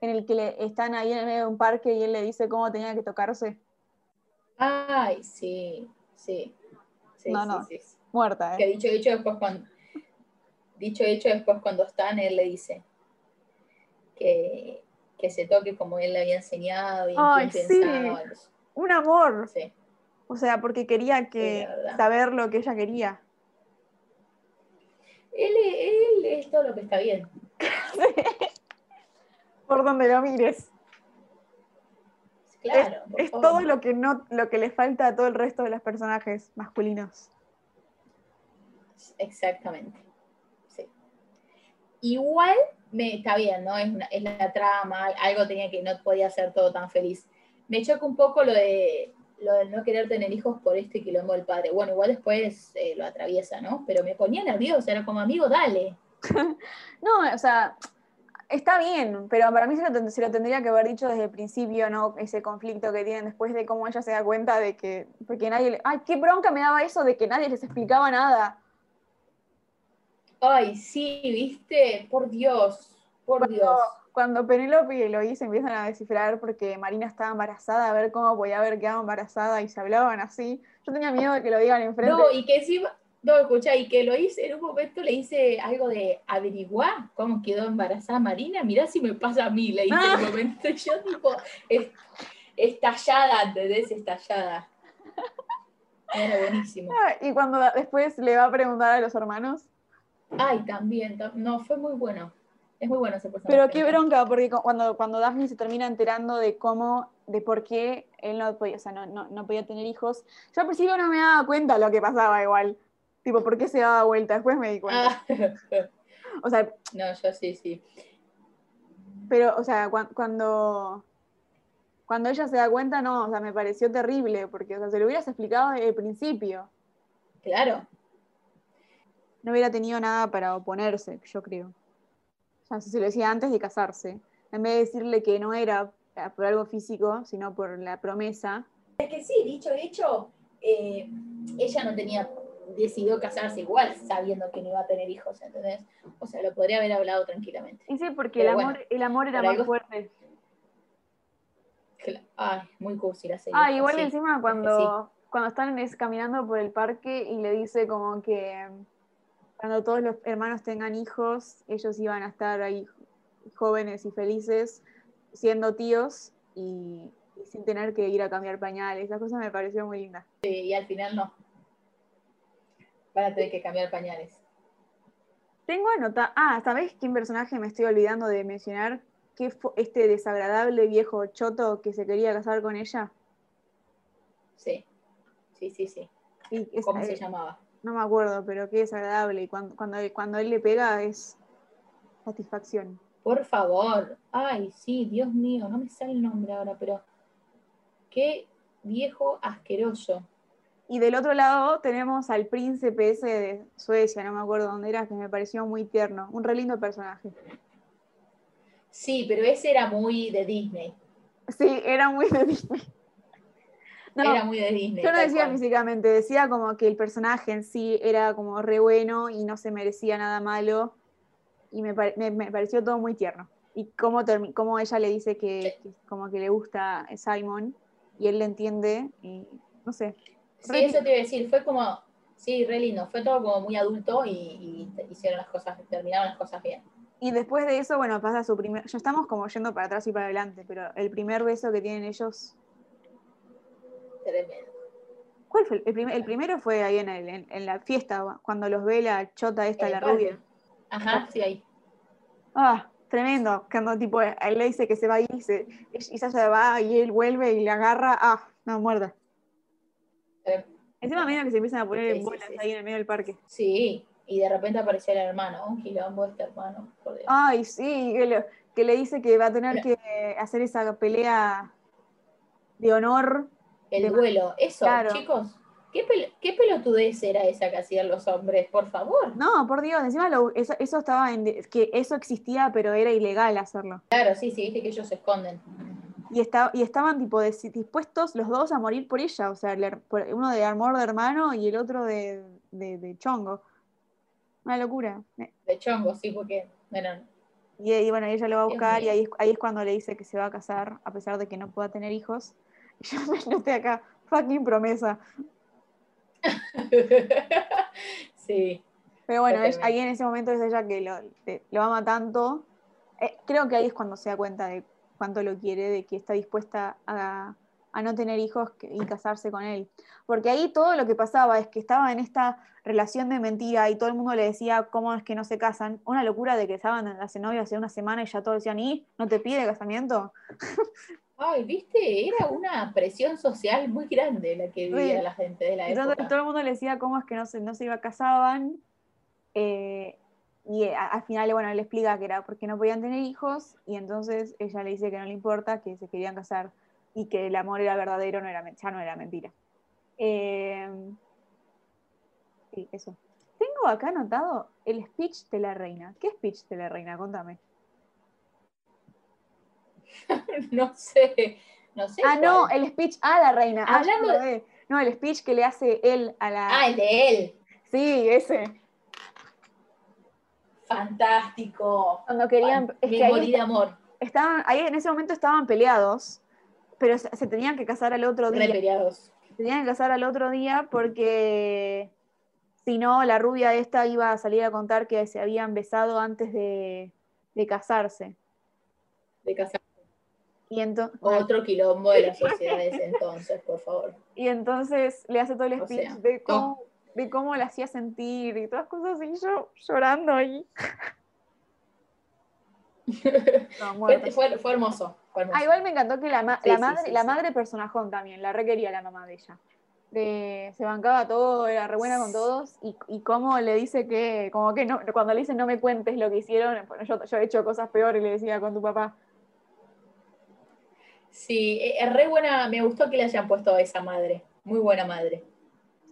[0.00, 2.22] en el que le, están ahí en el medio de un parque y él le
[2.22, 3.58] dice cómo tenía que tocarse.
[4.58, 5.88] Ay, sí.
[6.14, 6.54] Sí.
[7.26, 7.66] no, no.
[8.12, 8.58] Muerta, ¿eh?
[8.58, 9.66] Que dicho hecho después cuando.
[10.76, 12.82] Dicho hecho después cuando están, él le dice
[14.16, 14.82] que,
[15.30, 18.22] se toque como él le había enseñado y Ay, pensaba.
[18.74, 19.48] Un amor.
[19.48, 19.72] Sí.
[20.26, 23.20] O sea, porque quería que saber lo que ella quería.
[25.32, 27.28] Él, él es todo lo que está bien.
[29.66, 30.70] Por donde lo mires.
[32.62, 33.02] Claro.
[33.16, 35.82] Es, todo lo que, no, lo que le falta a todo el resto de los
[35.82, 37.28] personajes masculinos.
[39.18, 39.98] Exactamente.
[40.68, 40.88] Sí.
[42.00, 42.56] Igual
[42.92, 43.76] me, está bien, ¿no?
[43.76, 47.26] Es, la trama, algo tenía que no podía ser todo tan feliz.
[47.68, 51.32] Me choca un poco lo de lo de no querer tener hijos por este quilombo
[51.32, 51.70] del padre.
[51.72, 53.84] Bueno, igual después eh, lo atraviesa, ¿no?
[53.86, 55.96] Pero me ponía nerviosa, era como amigo, dale.
[57.02, 57.76] no, o sea,
[58.48, 62.14] está bien, pero para mí se lo, tendría que haber dicho desde el principio, ¿no?
[62.18, 65.80] Ese conflicto que tienen después de cómo ella se da cuenta de que, porque nadie,
[65.84, 68.58] ay, qué bronca me daba eso de que nadie les explicaba nada.
[70.40, 73.78] Ay, sí, viste, por Dios, por Dios.
[74.12, 78.58] Cuando Penélope y Eloís empiezan a descifrar porque Marina estaba embarazada, a ver cómo podía
[78.58, 82.12] haber quedado embarazada y se hablaban así, yo tenía miedo de que lo digan enfrente.
[82.12, 85.58] No, y que encima, no, escucha, y que lo hice, en un momento le hice
[85.60, 89.94] algo de averiguar cómo quedó embarazada Marina, mirá si me pasa a mí, le hice
[89.94, 90.28] en un ah.
[90.28, 91.34] momento, yo tipo,
[92.56, 93.90] estallada, ¿entendés?
[93.90, 94.68] Estallada.
[96.14, 96.92] Era buenísimo.
[96.92, 99.62] Ah, y cuando después le va a preguntar a los hermanos.
[100.36, 102.32] Ay, también, no, fue muy bueno.
[102.82, 103.56] Es muy bueno ese personaje.
[103.56, 108.08] Pero qué bronca, porque cuando, cuando Daphne se termina enterando de cómo, de por qué
[108.18, 111.08] él no podía, o sea, no, no, no podía tener hijos, yo al principio no
[111.08, 112.76] me daba cuenta lo que pasaba igual.
[113.22, 114.34] Tipo, ¿por qué se daba vuelta?
[114.34, 115.24] Después me di cuenta.
[115.30, 115.88] Ah.
[116.42, 116.72] o sea.
[116.92, 117.80] No, yo sí, sí.
[119.28, 121.04] Pero, o sea, cuando.
[122.04, 124.98] Cuando ella se da cuenta, no, o sea, me pareció terrible, porque, o sea, se
[124.98, 126.68] lo hubieras explicado desde el principio.
[127.44, 127.86] Claro.
[129.44, 131.72] No hubiera tenido nada para oponerse, yo creo.
[132.76, 134.20] O sea, se lo decía antes de casarse.
[134.50, 135.92] En vez de decirle que no era
[136.34, 138.66] por algo físico, sino por la promesa.
[138.98, 140.30] Es que sí, dicho hecho,
[140.60, 141.08] eh,
[141.58, 142.28] ella no tenía
[142.76, 145.84] decidió casarse igual sabiendo que no iba a tener hijos, ¿entendés?
[146.20, 147.84] O sea, lo podría haber hablado tranquilamente.
[147.88, 150.10] Y sí, porque el amor, el amor era más fuerte.
[152.36, 153.58] Ay, muy cursi la serie.
[153.60, 158.68] Ah, igual encima cuando, cuando están caminando por el parque y le dice como que
[159.62, 162.84] cuando todos los hermanos tengan hijos, ellos iban a estar ahí
[163.54, 164.82] jóvenes y felices
[165.32, 169.04] siendo tíos y, y sin tener que ir a cambiar pañales.
[169.04, 170.26] Esa cosa me pareció muy linda.
[170.42, 171.32] Sí, y al final no
[173.14, 174.36] van a tener que cambiar pañales.
[175.64, 176.32] Tengo anotado.
[176.34, 179.00] Ah, ¿sabés qué personaje me estoy olvidando de mencionar?
[179.36, 183.12] ¿Qué fue este desagradable viejo choto que se quería casar con ella?
[184.56, 184.84] Sí,
[185.52, 186.10] sí, sí, sí.
[186.82, 187.60] ¿Cómo se llamaba?
[187.82, 189.42] No me acuerdo, pero qué desagradable.
[189.42, 191.36] Y cuando, cuando, cuando él le pega es
[192.24, 192.98] satisfacción.
[193.22, 194.16] Por favor.
[194.30, 197.00] Ay, sí, Dios mío, no me sale el nombre ahora, pero
[198.10, 198.46] qué
[198.82, 200.22] viejo asqueroso.
[200.88, 205.06] Y del otro lado tenemos al príncipe ese de Suecia, no me acuerdo dónde era,
[205.06, 206.28] que me pareció muy tierno.
[206.32, 207.30] Un re lindo personaje.
[208.90, 210.94] Sí, pero ese era muy de Disney.
[211.48, 212.82] Sí, era muy de Disney.
[214.16, 215.04] Era muy de Disney.
[215.04, 219.30] Yo no decía físicamente, decía como que el personaje en sí era como re bueno
[219.30, 220.94] y no se merecía nada malo.
[221.70, 223.48] Y me, pareció todo muy tierno.
[223.74, 224.22] Y cómo,
[224.54, 227.74] cómo ella le dice que, como que le gusta Simon
[228.18, 229.46] y él le entiende y
[229.84, 230.14] no sé.
[230.58, 231.98] Sí, eso te iba a decir, fue como,
[232.36, 236.62] sí, re lindo, fue todo como muy adulto y, hicieron las cosas, terminaron las cosas
[236.62, 236.82] bien.
[237.20, 240.12] Y después de eso, bueno, pasa su primer, ya estamos como yendo para atrás y
[240.12, 242.56] para adelante, pero el primer beso que tienen ellos...
[244.24, 244.72] Tremendo.
[245.48, 245.82] ¿Cuál fue?
[245.84, 249.68] El, el primero fue ahí en, el, en, la fiesta, cuando los ve la chota
[249.68, 250.38] esta, la rubia.
[250.88, 251.64] Ajá, sí, ahí.
[252.54, 253.66] Ah, tremendo.
[253.70, 257.12] Cuando tipo, él le dice que se va y, se, y se va y él
[257.12, 258.16] vuelve y le agarra.
[258.18, 259.14] Ah, no, muerda.
[260.44, 260.64] Eh,
[261.02, 263.36] Encima medio que se empiezan a poner en bolas ahí en el medio del parque.
[263.46, 266.88] Sí, y de repente aparece el hermano, un quilombo este hermano.
[267.26, 268.14] Ay, sí,
[268.74, 269.98] que le, dice que va a tener que
[270.38, 271.72] hacer esa pelea
[272.78, 273.48] de honor.
[273.92, 275.48] El duelo, eso, chicos.
[275.92, 276.06] ¿Qué,
[276.40, 278.66] ¿Qué, pelotudez era esa que hacían los hombres?
[278.70, 279.36] Por favor.
[279.36, 281.44] No, por Dios, encima eso, estaba en.
[281.64, 284.00] que eso existía, pero era ilegal hacerlo.
[284.08, 285.60] Claro, sí, sí, viste que ellos se esconden.
[286.30, 286.40] Y,
[286.72, 289.76] y estaban tipo dispuestos los dos a morir por ella, o sea,
[290.32, 293.60] uno de amor de hermano y el otro de, de, chongo.
[294.64, 295.22] Una locura.
[295.36, 296.68] De chongo, sí, porque.
[296.88, 297.10] Bueno,
[297.78, 300.24] y, bueno, ella lo va a buscar y ahí, ahí es cuando le dice que
[300.24, 302.54] se va a casar, a pesar de que no pueda tener hijos.
[303.10, 305.18] Yo me noté acá, fucking promesa.
[308.36, 308.82] sí.
[309.26, 311.16] Pero bueno, ahí en ese momento es ella que lo,
[311.70, 312.64] lo ama tanto.
[313.20, 314.84] Eh, creo que ahí es cuando se da cuenta de
[315.16, 317.54] cuánto lo quiere, de que está dispuesta a,
[318.02, 319.88] no tener hijos y casarse con él.
[320.26, 323.96] Porque ahí todo lo que pasaba es que estaba en esta relación de mentira y
[323.96, 326.00] todo el mundo le decía cómo es que no se casan.
[326.04, 329.06] Una locura de que estaban hace novio hace una semana y ya todos decían, ¿y
[329.18, 330.32] no te pide casamiento?
[331.44, 335.88] Ay, viste, era una presión social muy grande la que vivía la gente de la
[335.88, 336.02] época.
[336.02, 338.76] Entonces todo el mundo le decía cómo es que no se, no se iba casaban.
[339.54, 340.16] Eh,
[340.64, 344.54] y al final, bueno, le explica que era porque no podían tener hijos y entonces
[344.60, 346.70] ella le dice que no le importa, que se querían casar
[347.14, 349.50] y que el amor era verdadero, no era, ya no era mentira.
[350.18, 350.88] Eh,
[352.74, 353.16] sí, eso.
[353.58, 356.14] Tengo acá anotado el speech de la reina.
[356.20, 357.16] ¿Qué speech de la reina?
[357.16, 357.58] Contame.
[360.70, 361.58] no sé,
[361.94, 362.22] no sé.
[362.24, 363.84] Ah, no, el speech a la reina.
[363.86, 364.64] Ah, Hablando de...
[364.88, 366.68] No, el speech que le hace él a la.
[366.70, 367.54] Ah, el de él.
[367.90, 368.64] Sí, ese.
[370.86, 372.22] Fantástico.
[372.26, 372.94] Cuando querían.
[373.00, 373.96] Es que ahí, de amor.
[374.20, 376.42] Estaban, ahí en ese momento estaban peleados,
[376.98, 378.70] pero se, tenían que casar al otro día.
[378.70, 379.32] peleados.
[379.48, 382.10] Se tenían que casar al otro día porque
[382.84, 386.52] si no, la rubia esta iba a salir a contar que se habían besado antes
[386.52, 387.12] de,
[387.54, 388.34] de casarse.
[389.44, 389.91] De casarse.
[391.20, 394.14] Otro quilombo de las sociedades entonces, por favor.
[394.34, 396.80] Y entonces le hace todo el speech de, cómo,
[397.14, 400.66] de cómo la hacía sentir y todas cosas así, yo llorando ahí.
[404.30, 405.16] fue, hermoso,
[405.52, 409.02] Ah, igual me encantó que la, la madre, la madre personajón también, la requería la
[409.02, 409.58] mamá de ella.
[410.12, 414.74] se bancaba todo, era re buena con todos, y, y cómo le dice que, como
[414.74, 417.64] que no, cuando le dice no me cuentes lo que hicieron, yo, yo he hecho
[417.64, 419.14] cosas peores, le decía con tu papá,
[421.32, 424.78] Sí, e, es re buena, me gustó que le hayan puesto a esa madre, muy
[424.78, 425.42] buena madre.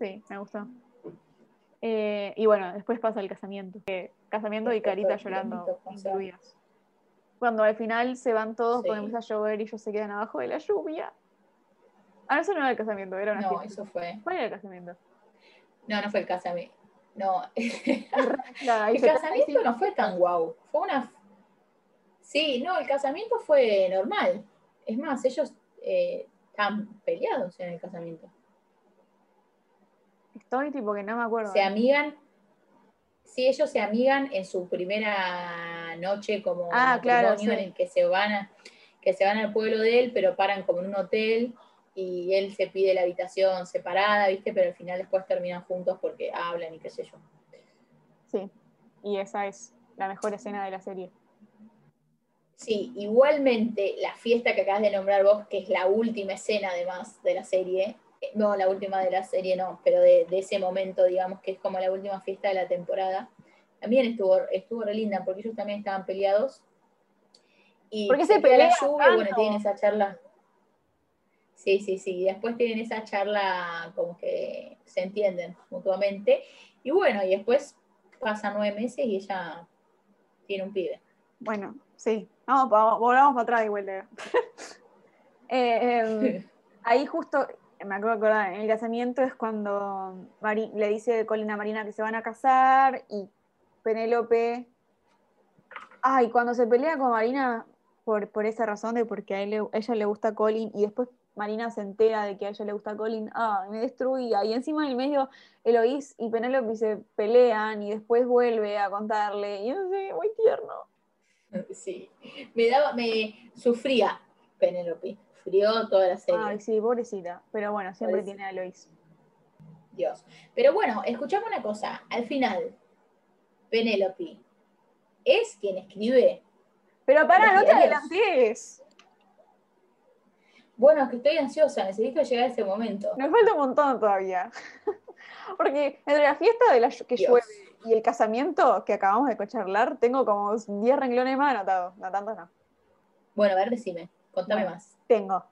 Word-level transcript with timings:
Sí, 0.00 0.22
me 0.28 0.38
gustó. 0.38 0.66
Eh, 1.82 2.32
y 2.36 2.46
bueno, 2.46 2.72
después 2.72 2.98
pasa 2.98 3.20
el 3.20 3.28
casamiento. 3.28 3.80
casamiento 4.28 4.72
y 4.72 4.80
Carita 4.80 5.16
llorando 5.16 5.78
Cuando 7.38 7.62
al 7.62 7.76
final 7.76 8.16
se 8.16 8.32
van 8.32 8.56
todos, 8.56 8.82
cuando 8.82 9.04
empieza 9.04 9.18
a 9.18 9.36
llover 9.36 9.60
y 9.60 9.64
ellos 9.64 9.80
se 9.80 9.92
quedan 9.92 10.10
abajo 10.10 10.40
de 10.40 10.48
la 10.48 10.58
lluvia. 10.58 11.12
Ah, 12.28 12.40
eso 12.40 12.52
no 12.52 12.60
era 12.60 12.70
el 12.70 12.76
casamiento, 12.76 13.18
era 13.18 13.32
una 13.32 13.42
No, 13.42 13.62
eso 13.62 13.84
fue. 13.84 14.20
¿Cuál 14.22 14.36
era 14.36 14.44
el 14.46 14.50
casamiento? 14.52 14.96
No, 15.86 16.00
no 16.00 16.10
fue 16.10 16.20
el 16.20 16.26
casamiento. 16.26 16.74
No. 17.14 17.42
el 17.56 19.00
casamiento 19.00 19.62
no 19.64 19.78
fue 19.78 19.92
tan 19.92 20.18
guau. 20.18 20.54
Fue 20.70 20.82
una. 20.82 21.12
Sí, 22.20 22.62
no, 22.62 22.78
el 22.78 22.86
casamiento 22.86 23.38
fue 23.40 23.88
normal. 23.90 24.44
Es 24.86 24.98
más, 24.98 25.24
ellos 25.24 25.52
eh, 25.82 26.26
están 26.50 26.88
peleados 27.04 27.58
en 27.60 27.70
el 27.70 27.80
casamiento. 27.80 28.30
Estoy 30.36 30.70
tipo 30.70 30.94
que 30.94 31.02
no 31.02 31.16
me 31.16 31.22
acuerdo. 31.22 31.52
Se 31.52 31.62
amigan. 31.62 32.16
Sí, 33.24 33.46
ellos 33.46 33.70
se 33.70 33.80
amigan 33.80 34.28
en 34.32 34.44
su 34.44 34.68
primera 34.68 35.96
noche 35.96 36.42
como 36.42 36.68
ah, 36.72 36.98
claro, 37.00 37.40
en 37.40 37.50
el 37.50 37.72
que 37.72 37.86
se 37.86 38.04
van 38.04 38.32
a, 38.32 38.50
que 39.00 39.12
se 39.12 39.24
van 39.24 39.38
al 39.38 39.52
pueblo 39.52 39.78
de 39.78 40.00
él, 40.00 40.10
pero 40.12 40.34
paran 40.34 40.64
como 40.64 40.80
en 40.80 40.86
un 40.86 40.96
hotel 40.96 41.54
y 41.94 42.34
él 42.34 42.54
se 42.54 42.66
pide 42.66 42.94
la 42.94 43.02
habitación 43.02 43.66
separada, 43.66 44.28
¿viste? 44.28 44.52
Pero 44.52 44.70
al 44.70 44.74
final 44.74 44.98
después 44.98 45.26
terminan 45.26 45.62
juntos 45.64 45.98
porque 46.00 46.32
hablan 46.32 46.74
y 46.74 46.78
qué 46.78 46.90
sé 46.90 47.04
yo. 47.04 47.16
Sí, 48.26 48.50
y 49.02 49.18
esa 49.18 49.46
es 49.46 49.74
la 49.96 50.08
mejor 50.08 50.34
escena 50.34 50.64
de 50.64 50.70
la 50.70 50.80
serie. 50.80 51.10
Sí, 52.60 52.92
igualmente 52.94 53.94
la 54.00 54.14
fiesta 54.16 54.54
que 54.54 54.60
acabas 54.60 54.82
de 54.82 54.90
nombrar 54.90 55.24
vos, 55.24 55.46
que 55.48 55.56
es 55.56 55.70
la 55.70 55.86
última 55.86 56.34
escena 56.34 56.68
además 56.68 57.22
de 57.22 57.34
la 57.34 57.42
serie, 57.42 57.96
Eh, 58.20 58.32
no, 58.34 58.54
la 58.54 58.68
última 58.68 59.02
de 59.02 59.10
la 59.10 59.24
serie 59.24 59.56
no, 59.56 59.80
pero 59.82 59.98
de, 60.02 60.26
ese 60.30 60.58
momento, 60.58 61.04
digamos, 61.04 61.40
que 61.40 61.52
es 61.52 61.58
como 61.58 61.78
la 61.78 61.90
última 61.90 62.20
fiesta 62.20 62.48
de 62.48 62.54
la 62.54 62.68
temporada. 62.68 63.30
También 63.80 64.04
estuvo, 64.04 64.36
estuvo 64.52 64.82
re 64.82 64.92
linda, 64.92 65.24
porque 65.24 65.40
ellos 65.40 65.56
también 65.56 65.78
estaban 65.78 66.04
peleados. 66.04 66.62
Y 67.88 68.08
porque 68.08 68.26
se 68.26 68.40
pelea 68.40 68.68
la 68.68 68.74
lluvia, 68.78 69.14
bueno, 69.14 69.30
tienen 69.34 69.54
esa 69.54 69.74
charla. 69.74 70.18
Sí, 71.54 71.80
sí, 71.80 71.96
sí. 71.96 72.24
Después 72.24 72.58
tienen 72.58 72.78
esa 72.78 73.04
charla 73.04 73.90
como 73.96 74.18
que 74.18 74.76
se 74.84 75.00
entienden 75.00 75.56
mutuamente. 75.70 76.42
Y 76.82 76.90
bueno, 76.90 77.24
y 77.24 77.30
después 77.30 77.74
pasan 78.18 78.52
nueve 78.54 78.78
meses 78.78 79.06
y 79.06 79.16
ella 79.16 79.66
tiene 80.46 80.64
un 80.64 80.74
pibe. 80.74 81.00
Bueno, 81.38 81.74
sí. 81.96 82.28
Vamos, 82.50 82.98
volvamos 82.98 83.34
para 83.34 83.42
atrás 83.42 83.64
igual. 83.64 83.86
Eh, 85.52 85.98
em, 85.98 86.48
ahí 86.84 87.06
justo, 87.06 87.44
me 87.84 87.96
acuerdo 87.96 88.20
de 88.20 88.26
acordar, 88.26 88.52
en 88.52 88.60
el 88.60 88.68
casamiento 88.68 89.20
es 89.22 89.34
cuando 89.34 90.28
le 90.76 90.88
dice 90.88 91.26
Colina 91.26 91.54
a 91.54 91.56
Marina 91.56 91.84
que 91.84 91.90
se 91.90 92.02
van 92.02 92.14
a 92.14 92.22
casar 92.22 93.04
y 93.08 93.28
Penélope. 93.82 94.68
Ay, 96.02 96.30
cuando 96.30 96.54
se 96.54 96.68
pelea 96.68 96.98
con 96.98 97.10
Marina 97.10 97.66
por, 98.04 98.28
por 98.28 98.46
esa 98.46 98.64
razón 98.64 98.94
de 98.94 99.04
porque 99.04 99.34
a, 99.34 99.42
ella 99.42 99.94
le 99.96 100.04
gusta 100.04 100.36
Colin 100.36 100.70
y 100.72 100.82
después 100.82 101.08
Marina 101.34 101.68
se 101.70 101.80
entera 101.80 102.22
de 102.26 102.38
que 102.38 102.46
a 102.46 102.50
ella 102.50 102.64
le 102.64 102.72
gusta 102.72 102.96
Colin, 102.96 103.28
ah, 103.34 103.66
me 103.70 103.80
destruía. 103.80 104.44
Y 104.44 104.52
encima 104.52 104.84
en 104.84 104.90
el 104.90 104.96
medio 104.96 105.30
Eloís 105.64 106.14
y 106.16 106.30
Penélope 106.30 106.76
se 106.76 106.98
pelean 107.16 107.82
y 107.82 107.90
después 107.90 108.24
vuelve 108.24 108.78
a 108.78 108.88
contarle. 108.88 109.64
Y 109.64 109.72
no 109.72 109.88
sé, 109.88 110.12
muy 110.14 110.30
tierno. 110.36 110.89
Sí, 111.72 112.08
me 112.54 112.68
daba, 112.68 112.92
me 112.92 113.50
sufría 113.54 114.20
Penélope 114.58 115.18
frió 115.44 115.88
toda 115.88 116.08
la 116.08 116.16
serie. 116.16 116.40
Ay, 116.42 116.60
sí, 116.60 116.80
pobrecita. 116.80 117.42
Pero 117.52 117.72
bueno, 117.72 117.94
siempre 117.94 118.22
tiene 118.22 118.44
a 118.44 118.52
Lois. 118.52 118.88
Dios. 119.92 120.24
Pero 120.54 120.72
bueno, 120.72 121.02
escuchamos 121.04 121.48
una 121.48 121.62
cosa. 121.62 122.02
Al 122.10 122.26
final, 122.26 122.74
Penélope 123.70 124.38
es 125.24 125.56
quien 125.60 125.78
escribe. 125.78 126.42
Pero 127.04 127.26
para, 127.26 127.54
no 127.54 127.64
te 127.64 127.72
adelantes. 127.72 128.82
Bueno, 130.76 131.02
es 131.02 131.10
que 131.10 131.16
estoy 131.16 131.36
ansiosa, 131.36 131.84
necesito 131.84 132.22
llegar 132.22 132.44
a 132.44 132.52
ese 132.52 132.64
momento. 132.64 133.10
Me 133.16 133.28
falta 133.28 133.52
un 133.52 133.58
montón 133.58 134.00
todavía. 134.00 134.50
Porque 135.58 136.00
entre 136.06 136.22
la 136.22 136.36
fiesta 136.36 136.72
de 136.72 136.80
la 136.80 136.88
que 136.88 137.16
llueve 137.16 137.42
y 137.84 137.92
el 137.92 138.02
casamiento 138.02 138.84
que 138.84 138.94
acabamos 138.94 139.28
de 139.28 139.46
charlar, 139.46 139.96
tengo 139.98 140.24
como 140.24 140.54
10 140.54 140.96
renglones 140.98 141.38
más 141.38 141.54
anotados. 141.54 141.96
No 141.96 142.10
tantos 142.10 142.36
no. 142.36 142.48
Bueno, 143.34 143.54
a 143.54 143.56
ver, 143.56 143.70
decime. 143.70 144.10
Contame 144.32 144.64
más. 144.64 144.96
Tengo. 145.06 145.44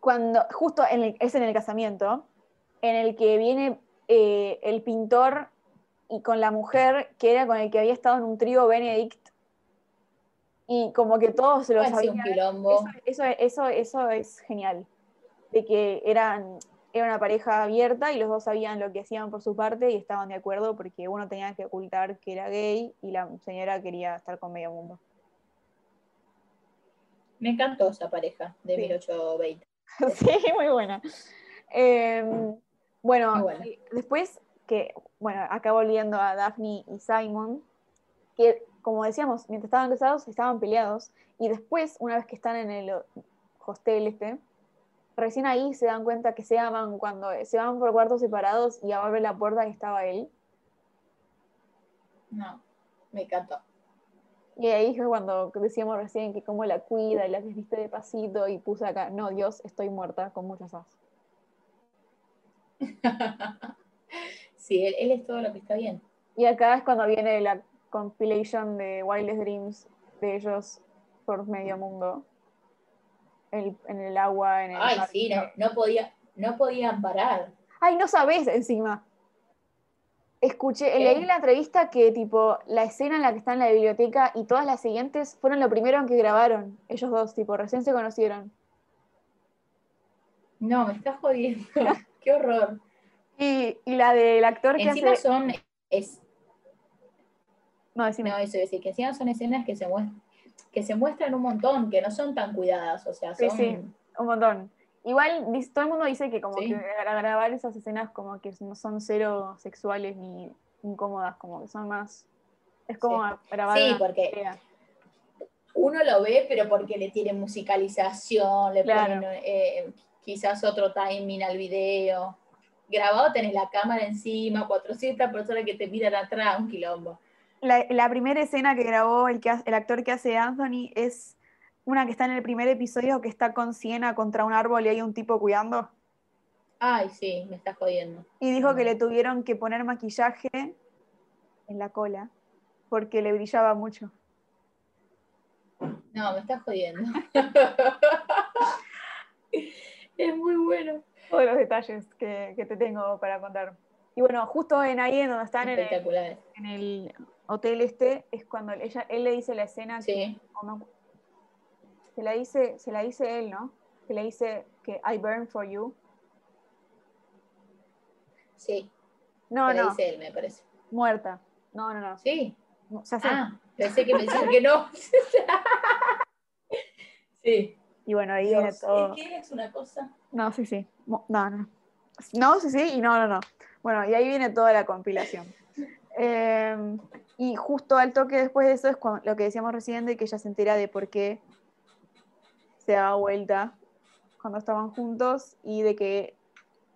Cuando, 0.00 0.44
justo 0.52 0.82
en 0.88 1.16
es 1.20 1.34
en 1.34 1.42
el 1.42 1.54
casamiento, 1.54 2.26
en 2.82 2.96
el 2.96 3.16
que 3.16 3.38
viene 3.38 3.80
eh, 4.08 4.58
el 4.62 4.82
pintor 4.82 5.48
y 6.08 6.20
con 6.20 6.40
la 6.40 6.50
mujer 6.50 7.14
que 7.18 7.30
era 7.30 7.46
con 7.46 7.56
el 7.56 7.70
que 7.70 7.78
había 7.78 7.92
estado 7.92 8.18
en 8.18 8.24
un 8.24 8.36
trío 8.36 8.66
Benedict. 8.66 9.30
Y 10.66 10.92
como 10.92 11.18
que 11.18 11.32
todos 11.32 11.66
se 11.66 11.74
lo 11.74 11.84
sabían. 11.84 12.18
Eso, 13.04 13.24
eso, 13.24 13.66
eso, 13.66 14.10
es 14.10 14.38
genial. 14.40 14.86
De 15.50 15.64
que 15.64 16.02
eran, 16.04 16.58
era 16.92 17.06
una 17.06 17.18
pareja 17.18 17.62
abierta 17.62 18.12
y 18.12 18.18
los 18.18 18.28
dos 18.28 18.44
sabían 18.44 18.78
lo 18.78 18.92
que 18.92 19.00
hacían 19.00 19.30
por 19.30 19.42
su 19.42 19.56
parte 19.56 19.90
y 19.90 19.96
estaban 19.96 20.28
de 20.28 20.34
acuerdo 20.34 20.76
porque 20.76 21.08
uno 21.08 21.28
tenía 21.28 21.54
que 21.54 21.64
ocultar 21.64 22.18
que 22.18 22.32
era 22.32 22.48
gay 22.48 22.94
y 23.02 23.10
la 23.10 23.28
señora 23.44 23.80
quería 23.80 24.16
estar 24.16 24.38
con 24.38 24.52
medio 24.52 24.70
mundo. 24.70 24.98
Me 27.38 27.50
encantó 27.50 27.88
esa 27.88 28.08
pareja 28.10 28.54
de 28.62 28.76
1820. 28.76 29.66
Sí, 30.14 30.30
muy 30.54 30.68
buena. 30.68 31.02
Em, 31.70 32.56
bueno, 33.02 33.46
después 33.90 34.40
que, 34.66 34.94
bueno, 35.18 35.46
acá 35.50 35.72
volviendo 35.72 36.18
a 36.18 36.34
Daphne 36.34 36.84
y 36.86 36.98
Simon, 36.98 37.62
que 38.36 38.64
como 38.80 39.04
decíamos, 39.04 39.48
mientras 39.48 39.68
estaban 39.68 39.90
casados 39.90 40.28
estaban 40.28 40.60
peleados, 40.60 41.10
y 41.38 41.48
después, 41.48 41.96
una 41.98 42.16
vez 42.16 42.26
que 42.26 42.36
están 42.36 42.56
en 42.56 42.70
el 42.70 42.92
hostel 43.64 44.06
este, 44.06 44.38
recién 45.16 45.46
ahí 45.46 45.74
se 45.74 45.86
dan 45.86 46.04
cuenta 46.04 46.34
que 46.34 46.44
se 46.44 46.58
aman 46.58 46.98
cuando 46.98 47.28
se 47.44 47.58
van 47.58 47.78
por 47.78 47.92
cuartos 47.92 48.20
separados 48.20 48.82
y 48.82 48.92
abre 48.92 49.20
la 49.20 49.36
puerta 49.36 49.66
y 49.66 49.70
estaba 49.70 50.04
él. 50.04 50.28
No, 52.30 52.60
me 53.12 53.22
encantó. 53.22 53.58
Y 54.56 54.68
ahí 54.68 54.94
fue 54.96 55.06
cuando 55.06 55.50
decíamos 55.54 55.96
recién 55.96 56.32
que 56.32 56.42
cómo 56.42 56.64
la 56.64 56.80
cuida 56.80 57.26
y 57.26 57.30
la 57.30 57.40
viste 57.40 57.76
de 57.76 57.88
pasito 57.88 58.48
y 58.48 58.58
puse 58.58 58.86
acá, 58.86 59.10
no, 59.10 59.30
Dios, 59.30 59.62
estoy 59.64 59.88
muerta 59.88 60.30
con 60.30 60.46
muchas 60.46 60.74
as. 60.74 60.98
sí, 64.56 64.84
él, 64.84 65.12
es 65.12 65.26
todo 65.26 65.40
lo 65.40 65.52
que 65.52 65.58
está 65.58 65.74
bien. 65.74 66.02
Y 66.36 66.44
acá 66.46 66.74
es 66.74 66.82
cuando 66.82 67.06
viene 67.06 67.40
la 67.40 67.62
compilation 67.90 68.76
de 68.76 69.02
Wildest 69.02 69.40
Dreams 69.40 69.88
de 70.20 70.36
ellos 70.36 70.80
por 71.24 71.46
medio 71.46 71.76
mundo. 71.78 72.24
En 73.52 74.00
el 74.00 74.16
agua, 74.16 74.64
en 74.64 74.72
el 74.72 74.78
Ay, 74.80 74.98
sí, 75.10 75.28
no, 75.28 75.42
no, 75.56 75.74
podía, 75.74 76.12
no 76.34 76.56
podían 76.56 77.00
parar. 77.02 77.52
Ay, 77.80 77.96
no 77.96 78.08
sabes 78.08 78.46
encima. 78.48 79.04
Escuché, 80.40 80.98
leí 80.98 81.18
en 81.18 81.28
la 81.28 81.36
entrevista 81.36 81.88
que 81.90 82.10
tipo 82.10 82.58
la 82.66 82.82
escena 82.82 83.14
en 83.14 83.22
la 83.22 83.30
que 83.30 83.38
está 83.38 83.52
en 83.52 83.60
la 83.60 83.70
biblioteca 83.70 84.32
y 84.34 84.44
todas 84.44 84.66
las 84.66 84.80
siguientes 84.80 85.36
fueron 85.40 85.60
lo 85.60 85.68
primero 85.68 85.98
en 85.98 86.06
que 86.06 86.16
grabaron, 86.16 86.78
ellos 86.88 87.10
dos, 87.10 87.34
tipo, 87.34 87.56
recién 87.56 87.84
se 87.84 87.92
conocieron. 87.92 88.50
No, 90.58 90.86
me 90.86 90.94
estás 90.94 91.20
jodiendo. 91.20 91.64
Qué 92.20 92.32
horror. 92.32 92.80
Y, 93.38 93.76
la 93.84 94.14
del 94.14 94.44
actor 94.44 94.76
que 94.76 94.84
encima 94.84 95.16
son 95.16 95.52
es 95.90 96.20
No, 97.94 98.06
decime. 98.06 98.30
No, 98.30 98.38
eso 98.38 98.56
es 98.56 98.62
decir, 98.62 98.80
que 98.80 98.90
encima 98.90 99.14
son 99.14 99.28
escenas 99.28 99.64
que 99.64 99.76
se 99.76 99.86
muestran 99.86 100.22
que 100.72 100.82
se 100.82 100.94
muestran 100.94 101.34
un 101.34 101.42
montón, 101.42 101.90
que 101.90 102.00
no 102.00 102.10
son 102.10 102.34
tan 102.34 102.54
cuidadas, 102.54 103.06
o 103.06 103.14
sea, 103.14 103.34
son... 103.34 103.50
Sí, 103.50 103.56
sí, 103.56 103.78
un 104.18 104.26
montón. 104.26 104.70
Igual 105.04 105.46
todo 105.74 105.84
el 105.84 105.90
mundo 105.90 106.04
dice 106.04 106.30
que 106.30 106.40
como 106.40 106.56
que 106.56 106.68
grabar 106.68 107.52
esas 107.52 107.74
escenas 107.74 108.10
como 108.10 108.40
que 108.40 108.52
no 108.60 108.74
son 108.74 109.00
cero 109.00 109.56
sexuales 109.58 110.16
ni 110.16 110.50
incómodas, 110.82 111.36
como 111.36 111.62
que 111.62 111.68
son 111.68 111.88
más... 111.88 112.26
Es 112.86 112.98
como 112.98 113.22
grabar... 113.50 113.78
Sí, 113.78 113.94
porque 113.98 114.44
uno 115.74 116.02
lo 116.04 116.22
ve, 116.22 116.46
pero 116.48 116.68
porque 116.68 116.96
le 116.96 117.10
tiene 117.10 117.32
musicalización, 117.32 118.74
le 118.74 118.84
ponen 118.84 119.24
eh, 119.44 119.90
quizás 120.24 120.62
otro 120.64 120.92
timing 120.92 121.42
al 121.42 121.56
video. 121.56 122.36
Grabado 122.88 123.32
tenés 123.32 123.54
la 123.54 123.68
cámara 123.70 124.04
encima, 124.04 124.66
400 124.66 125.30
personas 125.30 125.64
que 125.64 125.74
te 125.74 125.86
miran 125.88 126.14
atrás, 126.14 126.58
un 126.58 126.68
quilombo. 126.68 127.18
La, 127.62 127.86
la 127.88 128.10
primera 128.10 128.42
escena 128.42 128.74
que 128.74 128.82
grabó 128.82 129.28
el, 129.28 129.40
que, 129.40 129.50
el 129.64 129.74
actor 129.74 130.04
que 130.04 130.12
hace 130.12 130.36
Anthony 130.36 130.90
es 130.94 131.38
una 131.84 132.04
que 132.04 132.12
está 132.12 132.26
en 132.26 132.32
el 132.32 132.42
primer 132.42 132.68
episodio 132.68 133.20
que 133.20 133.28
está 133.28 133.54
con 133.54 133.72
Siena 133.72 134.14
contra 134.14 134.44
un 134.44 134.52
árbol 134.52 134.84
y 134.84 134.88
hay 134.88 135.00
un 135.00 135.14
tipo 135.14 135.40
cuidando. 135.40 135.88
Ay, 136.78 137.08
sí, 137.08 137.46
me 137.48 137.56
está 137.56 137.74
jodiendo. 137.74 138.24
Y 138.40 138.52
dijo 138.52 138.74
que 138.74 138.84
le 138.84 138.96
tuvieron 138.96 139.44
que 139.44 139.56
poner 139.56 139.84
maquillaje 139.84 140.50
en 140.52 141.78
la 141.78 141.88
cola 141.88 142.28
porque 142.88 143.22
le 143.22 143.32
brillaba 143.32 143.74
mucho. 143.74 144.10
No, 146.12 146.34
me 146.34 146.40
está 146.40 146.60
jodiendo. 146.60 147.02
es 150.18 150.36
muy 150.36 150.56
bueno. 150.56 151.02
Todos 151.30 151.46
los 151.46 151.56
detalles 151.56 152.04
que, 152.18 152.54
te 152.56 152.76
tengo 152.76 153.18
para 153.18 153.40
contar. 153.40 153.76
Y 154.14 154.20
bueno, 154.20 154.46
justo 154.46 154.82
en 154.82 155.00
ahí 155.00 155.20
en 155.20 155.30
donde 155.30 155.44
están 155.44 155.68
en 155.68 155.78
el, 155.78 156.38
en 156.56 156.66
el, 156.66 157.14
hotel 157.46 157.80
este, 157.80 158.26
es 158.30 158.44
cuando 158.44 158.72
ella, 158.72 159.06
él 159.08 159.24
le 159.24 159.32
dice 159.32 159.54
la 159.54 159.64
escena 159.64 160.02
sí. 160.02 160.38
Se 162.14 162.22
la 162.22 162.32
dice, 162.32 162.78
se 162.78 162.92
la 162.92 163.02
dice 163.02 163.38
él, 163.38 163.50
¿no? 163.50 163.72
Que 164.06 164.14
le 164.14 164.24
dice 164.24 164.66
que 164.82 165.00
I 165.10 165.16
burn 165.16 165.48
for 165.48 165.66
you. 165.66 165.94
Sí. 168.56 168.90
No, 169.48 169.70
se 169.70 169.74
no. 169.74 169.90
dice 169.90 170.08
él, 170.10 170.18
me 170.18 170.30
parece. 170.30 170.62
Muerta. 170.90 171.40
No, 171.72 171.94
no, 171.94 172.00
no. 172.00 172.18
Sí. 172.18 172.54
ah, 173.24 173.58
pensé 173.76 174.04
que 174.04 174.14
me 174.14 174.24
decían 174.24 174.50
que 174.50 174.60
no. 174.60 174.88
sí. 177.42 177.78
Y 178.04 178.14
bueno, 178.14 178.34
ahí 178.34 178.48
viene 178.48 178.72
todo. 178.72 179.14
¿Qué 179.14 179.36
es 179.36 179.50
una 179.50 179.72
cosa? 179.72 180.10
No, 180.32 180.52
sí, 180.52 180.66
sí. 180.66 180.86
No, 181.06 181.24
no. 181.28 181.68
No, 182.34 182.60
sí, 182.60 182.70
sí, 182.70 182.90
y 182.94 183.00
no, 183.00 183.16
no, 183.16 183.26
no. 183.26 183.40
Bueno, 183.82 184.08
y 184.08 184.14
ahí 184.14 184.28
viene 184.28 184.50
toda 184.50 184.72
la 184.72 184.86
compilación. 184.86 185.46
Em, 186.16 186.98
y 187.38 187.56
justo 187.56 187.96
al 187.96 188.12
toque 188.12 188.36
después 188.36 188.66
de 188.66 188.74
eso 188.74 188.88
es 188.88 188.96
lo 189.24 189.36
que 189.36 189.44
decíamos 189.44 189.72
recién 189.72 190.06
de 190.06 190.16
que 190.16 190.24
ella 190.24 190.38
se 190.38 190.48
entera 190.48 190.76
de 190.76 190.88
por 190.88 191.08
qué 191.08 191.40
se 192.78 192.92
daba 192.92 193.16
vuelta 193.16 193.74
cuando 194.40 194.58
estaban 194.58 194.90
juntos 194.90 195.56
y 195.62 195.82
de 195.82 195.96
que 195.96 196.36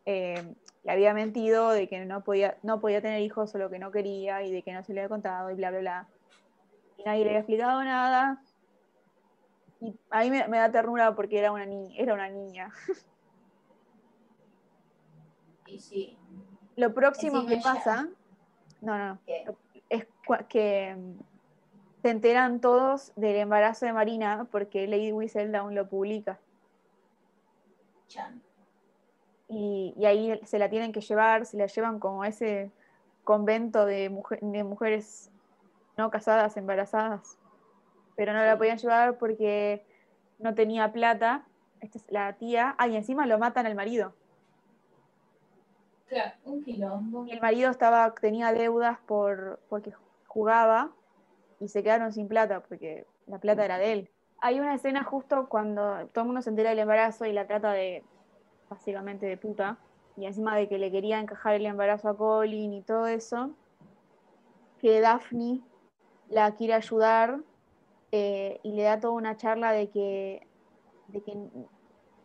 eh, 0.05 0.55
le 0.85 0.93
había 0.93 1.15
mentido, 1.15 1.71
de 1.71 1.89
que 1.89 2.05
no 2.05 2.23
podía, 2.23 2.59
no 2.63 2.81
podía 2.81 3.01
tener 3.01 3.21
hijos 3.23 3.55
o 3.55 3.59
lo 3.59 3.71
que 3.71 3.79
no 3.79 3.91
quería 3.91 4.43
y 4.43 4.53
de 4.53 4.63
que 4.63 4.73
no 4.73 4.85
se 4.85 4.93
le 4.93 5.01
había 5.01 5.09
contado 5.09 5.51
y 5.51 5.55
bla, 5.55 5.71
bla, 5.71 5.81
bla. 5.81 6.09
Y 6.99 7.05
nadie 7.05 7.25
le 7.25 7.31
había 7.31 7.41
explicado 7.41 7.83
nada. 7.83 8.43
Y 9.81 9.99
a 10.11 10.21
mí 10.21 10.31
me, 10.31 10.59
da 10.59 10.71
ternura 10.71 11.15
porque 11.15 11.39
era 11.39 11.53
una, 11.53 11.67
era 11.97 12.15
una 12.15 12.29
niña. 12.29 12.71
Y 15.67 15.81
sí. 15.81 16.16
Lo 16.77 16.93
próximo 16.95 17.39
Encima 17.41 17.49
que 17.57 17.61
ya- 17.61 17.75
pasa, 17.75 18.09
no, 18.81 18.99
no, 18.99 19.19
es 19.89 20.07
que 20.49 20.97
se 22.03 22.11
enteran 22.11 22.61
todos 22.61 23.13
del 23.17 23.37
embarazo 23.37 23.87
de 23.87 23.93
Marina 23.93 24.47
porque 24.53 24.87
Lady 24.87 25.13
Whistledown 25.13 25.75
lo 25.75 25.89
publica. 25.89 26.39
Y, 29.49 29.95
y 29.97 30.05
ahí 30.07 30.41
se 30.45 30.59
la 30.59 30.69
tienen 30.69 30.93
que 30.93 31.01
llevar, 31.01 31.47
se 31.47 31.57
la 31.57 31.67
llevan 31.67 31.99
como 31.99 32.23
a 32.23 32.29
ese 32.29 32.71
convento 33.25 33.85
de, 33.87 34.11
mujer- 34.11 34.41
de 34.41 34.65
mujeres 34.65 35.31
no 35.97 36.11
casadas, 36.11 36.57
embarazadas, 36.57 37.39
pero 38.17 38.33
no 38.33 38.45
la 38.45 38.59
podían 38.59 38.79
llevar 38.79 39.19
porque 39.19 39.85
no 40.39 40.55
tenía 40.55 40.93
plata. 40.93 41.47
Esta 41.81 41.99
es 41.99 42.11
la 42.11 42.33
tía, 42.35 42.75
ah, 42.79 42.89
y 42.89 42.97
encima 42.97 43.27
lo 43.27 43.39
matan 43.39 43.67
al 43.67 43.75
marido. 43.75 44.15
Claro, 46.07 46.33
un 46.45 46.63
quilombo. 46.63 47.27
El 47.29 47.41
marido 47.41 47.71
estaba, 47.71 48.15
tenía 48.15 48.53
deudas 48.53 48.99
por, 49.07 49.61
porque 49.69 49.93
jugaba 50.27 50.93
y 51.61 51.69
se 51.69 51.83
quedaron 51.83 52.13
sin 52.13 52.29
plata 52.29 52.61
porque 52.61 53.07
la 53.27 53.39
plata 53.39 53.65
era 53.65 53.79
de 53.79 53.93
él. 53.93 54.11
Hay 54.39 54.61
una 54.61 54.75
escena 54.75 55.03
justo 55.03 55.49
cuando 55.49 56.07
todo 56.09 56.23
el 56.23 56.27
mundo 56.27 56.43
se 56.43 56.51
entera 56.51 56.71
del 56.71 56.79
embarazo 56.79 57.25
y 57.25 57.33
la 57.33 57.47
trata 57.47 57.73
de, 57.73 58.05
básicamente, 58.69 59.27
de 59.27 59.37
puta. 59.37 59.79
Y 60.17 60.27
encima 60.27 60.57
de 60.57 60.69
que 60.69 60.79
le 60.79 60.91
quería 60.91 61.19
encajar 61.19 61.55
el 61.55 61.67
embarazo 61.67 62.09
a 62.09 62.17
Colin 62.17 62.73
y 62.73 62.83
todo 62.83 63.07
eso, 63.07 63.51
que 64.81 65.01
Daphne 65.01 65.61
la 66.29 66.55
quiere 66.55 66.75
ayudar 66.75 67.41
eh, 68.13 68.61
y 68.63 68.73
le 68.73 68.83
da 68.85 69.01
toda 69.01 69.15
una 69.15 69.37
charla 69.37 69.73
de 69.73 69.91
que, 69.91 70.47
de 71.09 71.23
que 71.23 71.37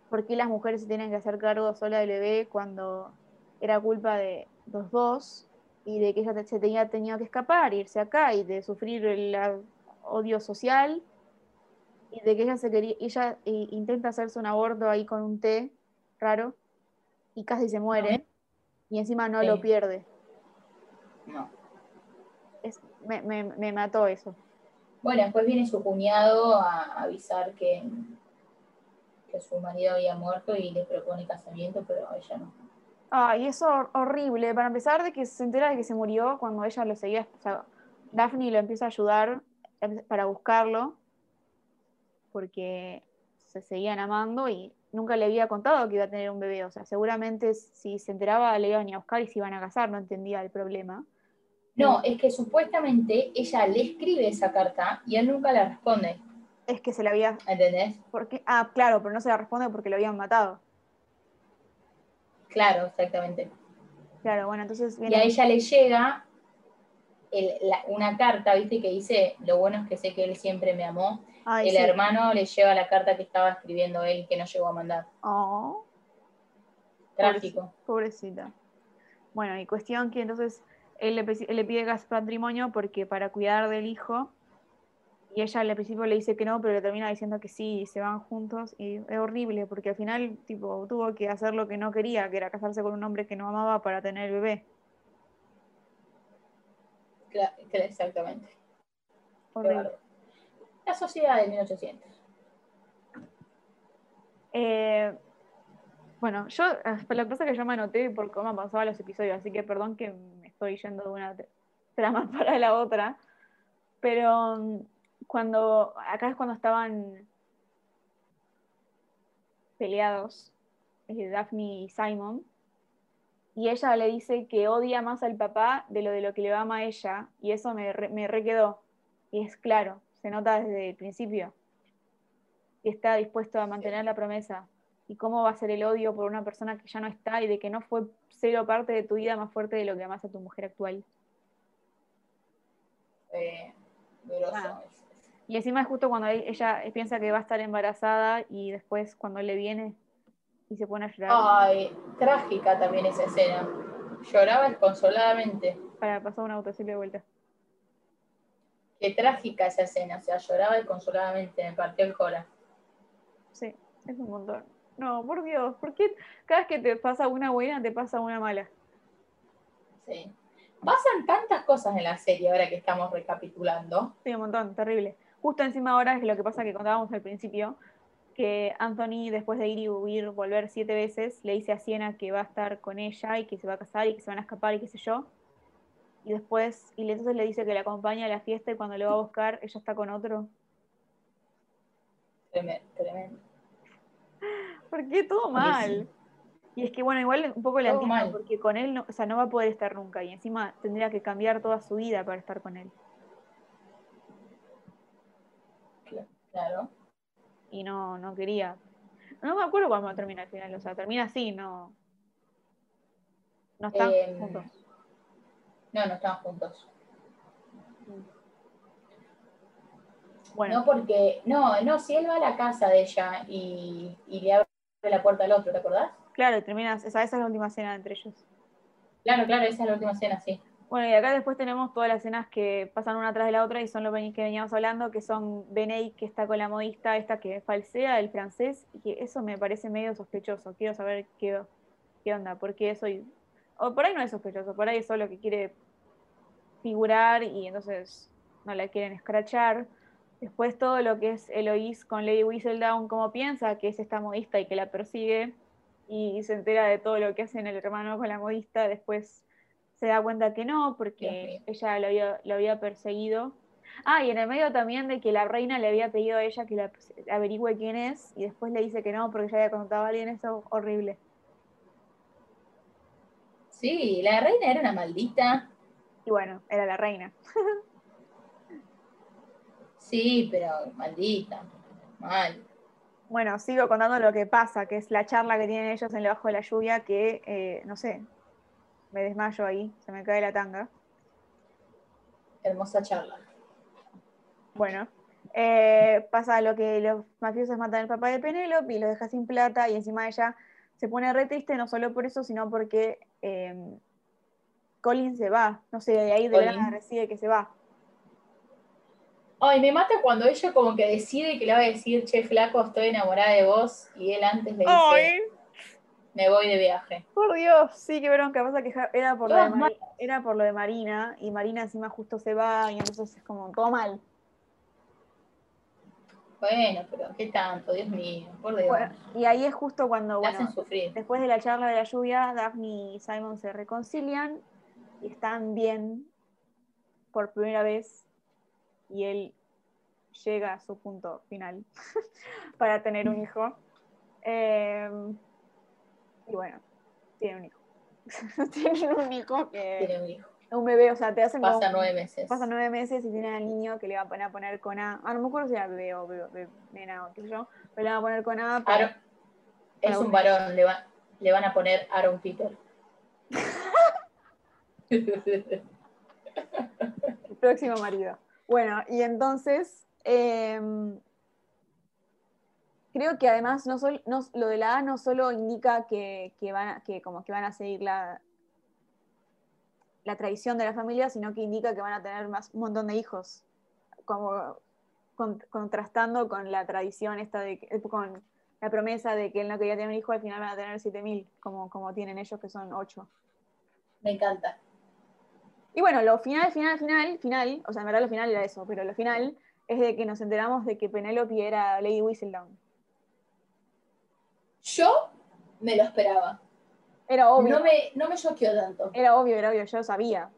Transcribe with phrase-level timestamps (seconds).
[0.10, 3.14] por qué las mujeres se tienen que hacer cargo sola del bebé cuando
[3.62, 5.47] era culpa de los dos
[5.86, 9.36] y de que ella se tenía, tenía que escapar, irse acá y de sufrir el
[10.03, 11.01] odio social
[12.12, 15.39] y de que ella se quería, ella eh, intenta hacerse un aborto ahí con un
[15.39, 15.72] té
[16.20, 16.55] raro
[17.36, 18.26] y casi se muere
[18.89, 20.05] y encima no lo pierde.
[21.28, 21.49] No.
[22.64, 24.36] Es- me, me- me mató eso.
[25.01, 27.82] Bueno, después viene su cuñado a avisar que,
[29.32, 32.61] que su marido había muerto y le propone casamiento, pero ella no.
[33.12, 34.53] Ay, eso hor- horrible.
[34.55, 37.28] Para empezar, de que se entera de que se murió cuando ella lo seguía.
[37.38, 37.66] O sea,
[38.14, 39.41] Daphne lo empieza a ayudar
[39.82, 40.95] em- para buscarlo
[42.32, 43.03] porque
[43.47, 46.64] se seguían amando y nunca le había contado que iba a tener un bebé.
[46.64, 49.89] O sea, seguramente si se enteraba le iban a buscar y se iban a casar.
[49.89, 51.03] No entendía el problema.
[51.76, 56.20] No, es que supuestamente ella le escribe esa carta y él nunca la responde,
[56.68, 57.38] Es que se le había.
[57.47, 57.95] ¿entendés?
[58.12, 60.59] Porque, ah, claro, pero no se la responde porque lo habían matado.
[62.52, 63.49] Claro, exactamente.
[64.22, 66.26] Claro, bueno, entonces Y a ella le llega
[67.32, 70.74] el- la- una carta, viste, que dice, lo bueno es que sé que él siempre
[70.76, 71.24] me amó.
[71.45, 71.82] Ay, el sí.
[71.82, 75.06] hermano le lleva la carta que estaba escribiendo él que no llegó a mandar.
[75.24, 75.86] Oh.
[77.16, 77.74] Trágico.
[77.86, 78.52] Pobrecita.
[79.34, 80.64] Bueno, y cuestión que entonces
[80.99, 84.30] él le, él le pide patrimonio porque para cuidar del hijo,
[85.36, 87.86] y ella al principio le dice que no, pero le termina diciendo que sí, y
[87.86, 91.78] se van juntos, y es horrible, porque al final tipo, tuvo que hacer lo que
[91.78, 94.66] no quería, que era casarse con un hombre que no amaba para tener el bebé.
[97.32, 98.50] Cla- cla- exactamente.
[99.54, 99.92] Horrible.
[100.86, 102.22] La sociedad de 1800.
[104.54, 105.18] Eh,
[106.20, 109.52] bueno, yo, ah, la cosa que yo me anoté por cómo pasaban los episodios, así
[109.52, 111.48] que perdón que me estoy yendo de una tra-
[111.96, 113.18] trama para la otra,
[114.02, 114.80] pero mm,
[115.32, 117.26] cuando, acá es cuando estaban
[119.78, 120.52] peleados,
[121.08, 122.44] eh, Daphne y Simon,
[123.56, 126.54] y ella le dice que odia más al papá de lo de lo que le
[126.54, 128.82] ama a ella, y eso me, re- me requedó,
[129.32, 131.54] y es claro, se nota desde el principio
[132.84, 134.68] y está dispuesto a mantener la promesa.
[135.08, 137.48] ¿Y cómo va a ser el odio por una persona que ya no está y
[137.48, 140.26] de que no fue cero parte de tu vida más fuerte de lo que amas
[140.26, 141.06] a tu mujer actual?
[143.34, 143.72] Eh,
[144.26, 144.56] grosso.
[144.56, 144.84] Ah.
[145.52, 149.41] Y encima es justo cuando ella piensa que va a estar embarazada y después cuando
[149.41, 149.93] le viene
[150.70, 153.68] y se pone a llorar Ay, trágica también esa escena.
[154.32, 155.78] Lloraba desconsoladamente.
[155.99, 157.22] para pasar un auto, de vuelta.
[158.97, 160.20] Qué trágica esa escena.
[160.20, 161.66] O sea, lloraba desconsoladamente.
[161.66, 162.45] Me partió el cora.
[163.52, 163.76] Sí,
[164.08, 164.64] es un montón.
[164.95, 168.39] No, por Dios, ¿por qué cada vez que te pasa una buena te pasa una
[168.39, 168.70] mala?
[170.06, 170.34] Sí.
[170.80, 174.16] Pasan tantas cosas en la serie ahora que estamos recapitulando.
[174.24, 175.18] Sí, un montón, terrible.
[175.42, 177.76] Justo encima ahora es lo que pasa que contábamos al principio,
[178.36, 182.32] que Anthony después de ir y huir, volver siete veces, le dice a Siena que
[182.32, 184.38] va a estar con ella y que se va a casar y que se van
[184.38, 185.26] a escapar y qué sé yo.
[186.24, 188.96] Y después, y le- entonces le dice que la acompaña a la fiesta y cuando
[188.98, 190.48] le va a buscar, ella está con otro.
[192.52, 192.86] Tremendo.
[192.96, 193.39] tremendo.
[194.89, 196.08] ¿Por qué todo mal?
[196.76, 199.26] Y es que bueno, igual un poco Todo entiendo porque con él no, o sea,
[199.26, 202.38] no va a poder estar nunca y encima tendría que cambiar toda su vida para
[202.38, 202.92] estar con él.
[206.52, 206.89] Claro.
[207.72, 208.76] Y no, no quería.
[209.41, 211.93] No me acuerdo cuándo termina al final, o sea, termina así, no.
[213.80, 214.66] No están Em, juntos.
[215.93, 216.88] No, no estaban juntos.
[220.54, 224.41] Bueno, No porque, no, no, si él va a la casa de ella y, y
[224.41, 224.68] le abre
[225.04, 226.12] la puerta al otro, ¿te acordás?
[226.34, 228.45] claro, y termina, esa, esa es la última escena entre ellos.
[229.24, 230.60] Claro, claro, esa es la última escena, sí.
[230.92, 233.82] Bueno, y acá después tenemos todas las escenas que pasan una tras de la otra
[233.82, 237.39] y son lo que veníamos hablando, que son Benei que está con la modista esta
[237.39, 240.76] que falsea el francés, y que eso me parece medio sospechoso.
[240.78, 241.62] Quiero saber qué,
[242.26, 243.26] qué onda, por qué soy...
[243.78, 245.74] O por ahí no es sospechoso, por ahí es solo que quiere
[246.84, 248.30] figurar y entonces
[248.66, 249.88] no la quieren escrachar.
[250.42, 254.60] Después todo lo que es Eloise con Lady Whistledown, como piensa que es esta modista
[254.60, 255.54] y que la persigue
[256.10, 259.46] y se entera de todo lo que hace el hermano con la modista, después
[260.02, 263.54] se da cuenta que no, porque ella lo había, lo había perseguido.
[264.04, 266.66] Ah, y en el medio también de que la reina le había pedido a ella
[266.66, 266.91] que la
[267.30, 270.30] averigüe quién es y después le dice que no porque ya había contado a alguien,
[270.30, 271.20] eso horrible.
[273.70, 275.70] Sí, la reina era una maldita.
[276.26, 277.32] Y bueno, era la reina.
[279.99, 281.62] sí, pero maldita,
[282.18, 282.60] mal.
[283.30, 286.47] Bueno, sigo contando lo que pasa, que es la charla que tienen ellos en debajo
[286.47, 288.24] de la lluvia, que, eh, no sé,
[289.12, 290.88] me desmayo ahí, se me cae la tanga.
[292.64, 293.38] Hermosa charla.
[294.74, 295.07] Bueno,
[295.53, 299.45] eh, pasa lo que los mafiosos matan al papá de Penélope y lo deja sin
[299.45, 300.55] plata y encima ella
[300.95, 303.76] se pone re triste no solo por eso, sino porque eh,
[305.01, 307.72] Colin se va, no sé, de ahí de la recibe que se va.
[309.59, 312.82] Ay, me mata cuando ella como que decide que le va a decir, che, flaco,
[312.82, 315.41] estoy enamorada de vos, y él antes le dice,
[316.34, 317.26] me voy de viaje.
[317.34, 320.74] Por Dios, sí, qué bronca, pasa que era por, lo de era por lo de
[320.74, 324.20] Marina, y Marina encima justo se va, y entonces es como todo mal.
[326.60, 328.96] Bueno, pero qué tanto, Dios mío, por Dios.
[329.34, 330.74] y ahí es justo cuando, bueno,
[331.14, 334.62] después de la charla de la lluvia, Daphne y Simon se reconcilian
[335.22, 336.28] y están bien
[337.32, 338.28] por primera vez
[339.10, 339.54] y él
[340.46, 341.84] llega a su punto final
[342.78, 343.76] para tener un hijo.
[344.44, 345.38] Em,
[346.48, 346.80] y bueno,
[347.39, 347.80] tiene un hijo.
[348.72, 350.06] tiene un hijo que...
[350.06, 350.48] Tiene un hijo.
[350.72, 352.48] Un bebé, o sea, te hacen Pasa nueve meses.
[352.48, 355.00] Pasa nueve meses y tiene al niño que le va a poner, a poner con
[355.00, 355.20] A.
[355.26, 358.06] Ah, no me acuerdo si era bebé o bebé, nena o qué sé yo, pero
[358.06, 358.82] le van a poner con A.
[360.02, 361.06] es un varón, le, va,
[361.42, 362.72] le van a poner Aaron Peter.
[365.10, 365.82] El
[367.60, 368.38] próximo marido.
[368.66, 371.20] Bueno, y entonces, em,
[373.14, 373.97] creo que además no,
[374.53, 377.72] lo de la A no solo indica que, van, a, que, como que van a
[377.72, 378.41] seguir la,
[380.24, 383.07] la tradición de la familia, sino que indica que van a tener más, un montón
[383.07, 383.64] de hijos,
[384.26, 384.78] como
[385.70, 388.43] contrastando con la tradición esta de con
[388.80, 390.99] la promesa de que él no quería tener un hijo, al final van a tener
[390.99, 393.28] 7000, como, como tienen ellos, que son 8.
[394.22, 394.78] Me encanta.
[395.93, 398.86] Y bueno, lo final, final, final, final, o sea, en verdad lo final era eso,
[398.88, 399.57] pero lo final
[399.88, 402.78] es de que nos enteramos de que Penelope era Lady Whistledown.
[404.84, 405.30] Yo
[405.80, 406.60] me lo esperaba.
[407.28, 407.78] Era obvio.
[407.78, 409.12] No me, no me choqueó tanto.
[409.14, 410.50] Era obvio, era obvio, yo sabía.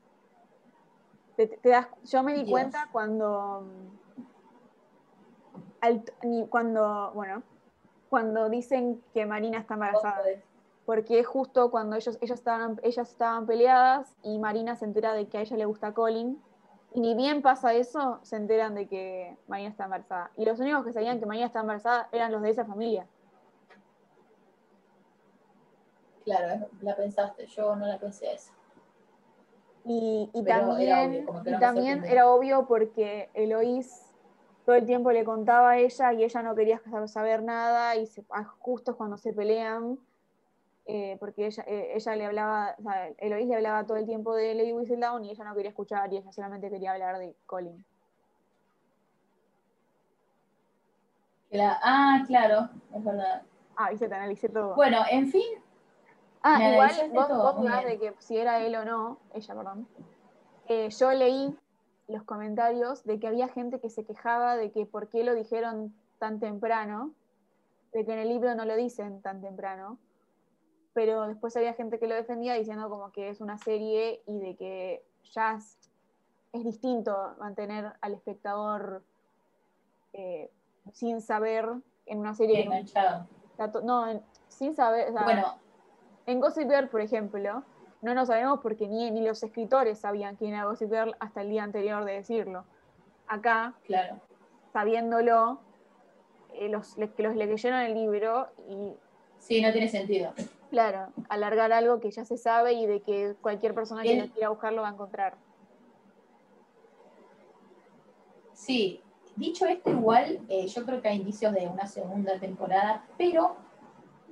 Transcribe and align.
Te, 1.36 1.60
das, 1.64 1.88
yo 2.04 2.24
me 2.24 2.34
di 2.34 2.50
cuenta 2.50 2.90
cuando, 2.92 3.68
cuando, 6.50 7.12
bueno, 7.16 7.44
cuando 8.10 8.50
dicen 8.50 9.04
que 9.14 9.26
Marina 9.26 9.58
está 9.60 9.74
embarazada 9.74 10.24
porque 10.86 11.20
es 11.20 11.28
justo 11.28 11.72
cuando 11.72 11.96
ellos, 11.96 12.18
ellas, 12.22 12.40
estaban, 12.40 12.80
ellas 12.84 13.10
estaban 13.10 13.46
peleadas 13.46 14.16
y 14.22 14.38
Marina 14.40 14.76
se 14.76 14.86
entera 14.86 15.14
de 15.14 15.28
que 15.28 15.38
a 15.38 15.42
ella 15.42 15.58
le 15.58 15.66
gusta 15.66 15.94
Colin. 15.94 16.42
Y 16.96 17.00
ni 17.00 17.16
bien 17.16 17.42
pasa 17.42 17.74
eso, 17.74 18.20
se 18.22 18.36
enteran 18.36 18.76
de 18.76 18.88
que 18.88 19.36
Marina 19.48 19.70
está 19.70 19.86
embarazada. 19.86 20.32
Y 20.38 20.46
los 20.46 20.60
únicos 20.60 20.86
que 20.86 20.94
sabían 20.94 21.20
que 21.20 21.26
Marina 21.26 21.48
estaba 21.48 21.64
embarazada 21.64 22.10
eran 22.12 22.32
los 22.32 22.42
de 22.42 22.52
esa 22.52 22.66
familia. 22.66 23.08
Claro, 26.24 26.68
la 26.82 26.96
pensaste, 26.96 27.48
yo 27.48 27.76
no 27.76 27.86
la 27.86 28.00
pensé 28.00 28.34
eso. 28.34 28.52
Y, 29.86 30.30
también, 30.48 31.28
y 31.46 31.60
también 31.60 32.06
era 32.06 32.30
obvio 32.30 32.66
porque 32.68 33.30
Eloís 33.34 34.14
todo 34.66 34.78
el 34.78 34.86
tiempo 34.86 35.12
le 35.12 35.26
contaba 35.26 35.72
a 35.72 35.78
ella 35.78 36.14
y 36.14 36.24
ella 36.24 36.42
no 36.42 36.56
quería 36.56 36.82
saber 37.08 37.44
nada 37.44 37.98
y 37.98 38.06
se, 38.06 38.24
justo 38.60 38.96
cuando 38.96 39.18
se 39.18 39.34
pelean 39.34 40.00
eh, 40.86 41.16
porque 41.20 41.46
ella, 41.48 41.64
eh, 41.66 41.94
ella 41.96 42.16
le 42.16 42.26
hablaba, 42.26 42.76
o 42.78 42.82
sea, 42.82 43.08
Eloís 43.18 43.48
le 43.48 43.56
hablaba 43.56 43.86
todo 43.86 43.98
el 43.98 44.06
tiempo 44.06 44.36
de 44.36 44.54
Lady 44.54 44.74
Whistledown 44.74 45.24
y 45.24 45.32
ella 45.32 45.46
no 45.46 45.56
quería 45.56 45.70
escuchar 45.70 46.12
y 46.12 46.18
ella 46.18 46.32
solamente 46.32 46.70
quería 46.70 46.92
hablar 46.92 47.20
de 47.20 47.36
Colin. 47.46 47.86
ah, 51.54 52.24
claro, 52.28 52.70
es 52.94 53.04
verdad. 53.04 53.44
Ah, 53.78 53.94
y 53.94 53.98
se 53.98 54.10
te 54.10 54.16
analicé 54.16 54.50
todo. 54.50 54.76
Bueno, 54.76 55.04
en 55.10 55.28
fin. 55.28 55.64
Ah, 56.44 56.72
igual 56.72 57.12
vos, 57.14 57.56
vos 57.56 57.86
de 57.86 58.00
que 58.00 58.14
si 58.20 58.38
era 58.38 58.60
él 58.60 58.76
o 58.76 58.86
no, 58.86 59.20
ella, 59.34 59.56
perdón. 59.56 59.88
Eh, 60.68 60.90
yo 60.90 61.12
leí 61.12 61.58
los 62.08 62.24
comentarios 62.24 63.04
de 63.06 63.20
que 63.20 63.28
había 63.28 63.48
gente 63.48 63.80
que 63.80 63.90
se 63.90 64.06
quejaba 64.06 64.58
de 64.58 64.72
que 64.72 64.86
por 64.86 65.08
qué 65.10 65.24
lo 65.24 65.34
dijeron 65.34 65.96
tan 66.20 66.40
temprano, 66.40 67.14
de 67.94 68.06
que 68.06 68.14
en 68.14 68.20
el 68.20 68.30
libro 68.30 68.56
no 68.56 68.66
lo 68.66 68.76
dicen 68.76 69.22
tan 69.22 69.42
temprano 69.42 69.98
pero 70.94 71.28
después 71.28 71.56
había 71.58 71.74
gente 71.74 72.00
que 72.00 72.08
lo 72.08 72.16
defendía 72.16 72.54
diciendo 72.54 72.90
como 72.90 73.12
que 73.12 73.30
es 73.30 73.42
una 73.42 73.58
serie 73.58 74.22
y 74.26 74.40
de 74.40 74.56
que 74.56 75.06
ya 75.32 75.56
es, 75.56 75.78
distinto 76.64 77.34
mantener 77.40 77.94
al 78.00 78.14
espectador 78.14 79.04
eh, 80.14 80.52
sin 80.92 81.20
saber 81.20 81.68
en 82.06 82.20
una 82.20 82.36
serie. 82.36 82.70
no, 83.84 84.24
sin 84.50 84.76
saber. 84.76 85.12
bueno. 85.12 85.63
En 86.26 86.40
Gossip 86.40 86.70
Girl, 86.70 86.88
por 86.88 87.02
ejemplo, 87.02 87.64
no 88.02 88.14
lo 88.14 88.26
sabemos 88.26 88.60
porque 88.62 88.88
ni, 88.88 89.12
ni 89.12 89.26
los 89.26 89.44
escritores 89.44 90.00
sabían 90.00 90.36
quién 90.36 90.54
era 90.54 90.66
Gossip 90.66 90.90
Girl 90.90 91.16
hasta 91.20 91.42
el 91.42 91.50
día 91.50 91.64
anterior 91.64 92.06
de 92.06 92.14
decirlo. 92.14 92.66
Acá, 93.28 93.74
claro. 93.86 94.20
sabiéndolo, 94.72 95.60
eh, 96.54 96.70
los, 96.70 96.96
que 96.96 97.24
los 97.24 97.36
leyeron 97.36 97.80
el 97.80 97.94
libro 97.94 98.48
y. 98.70 98.94
Sí, 99.40 99.62
no 99.62 99.72
tiene 99.72 99.90
sentido. 99.90 100.34
Claro, 100.70 101.12
alargar 101.30 101.72
algo 101.72 102.00
que 102.00 102.12
ya 102.12 102.26
se 102.26 102.38
sabe 102.38 102.74
y 102.74 102.86
de 102.86 103.02
que 103.02 103.36
cualquier 103.42 103.74
persona 103.74 104.04
que 104.04 104.16
no 104.16 104.28
quiera 104.30 104.50
buscarlo 104.50 104.82
va 104.82 104.90
a 104.90 104.94
encontrar. 104.94 105.36
Sí, 108.54 109.02
dicho 109.36 109.66
esto, 109.66 109.90
igual 109.90 110.40
eh, 110.48 110.68
yo 110.68 110.86
creo 110.86 111.02
que 111.02 111.10
hay 111.10 111.18
indicios 111.18 111.54
de 111.54 111.68
una 111.68 111.86
segunda 111.86 112.40
temporada, 112.40 113.06
pero 113.18 113.56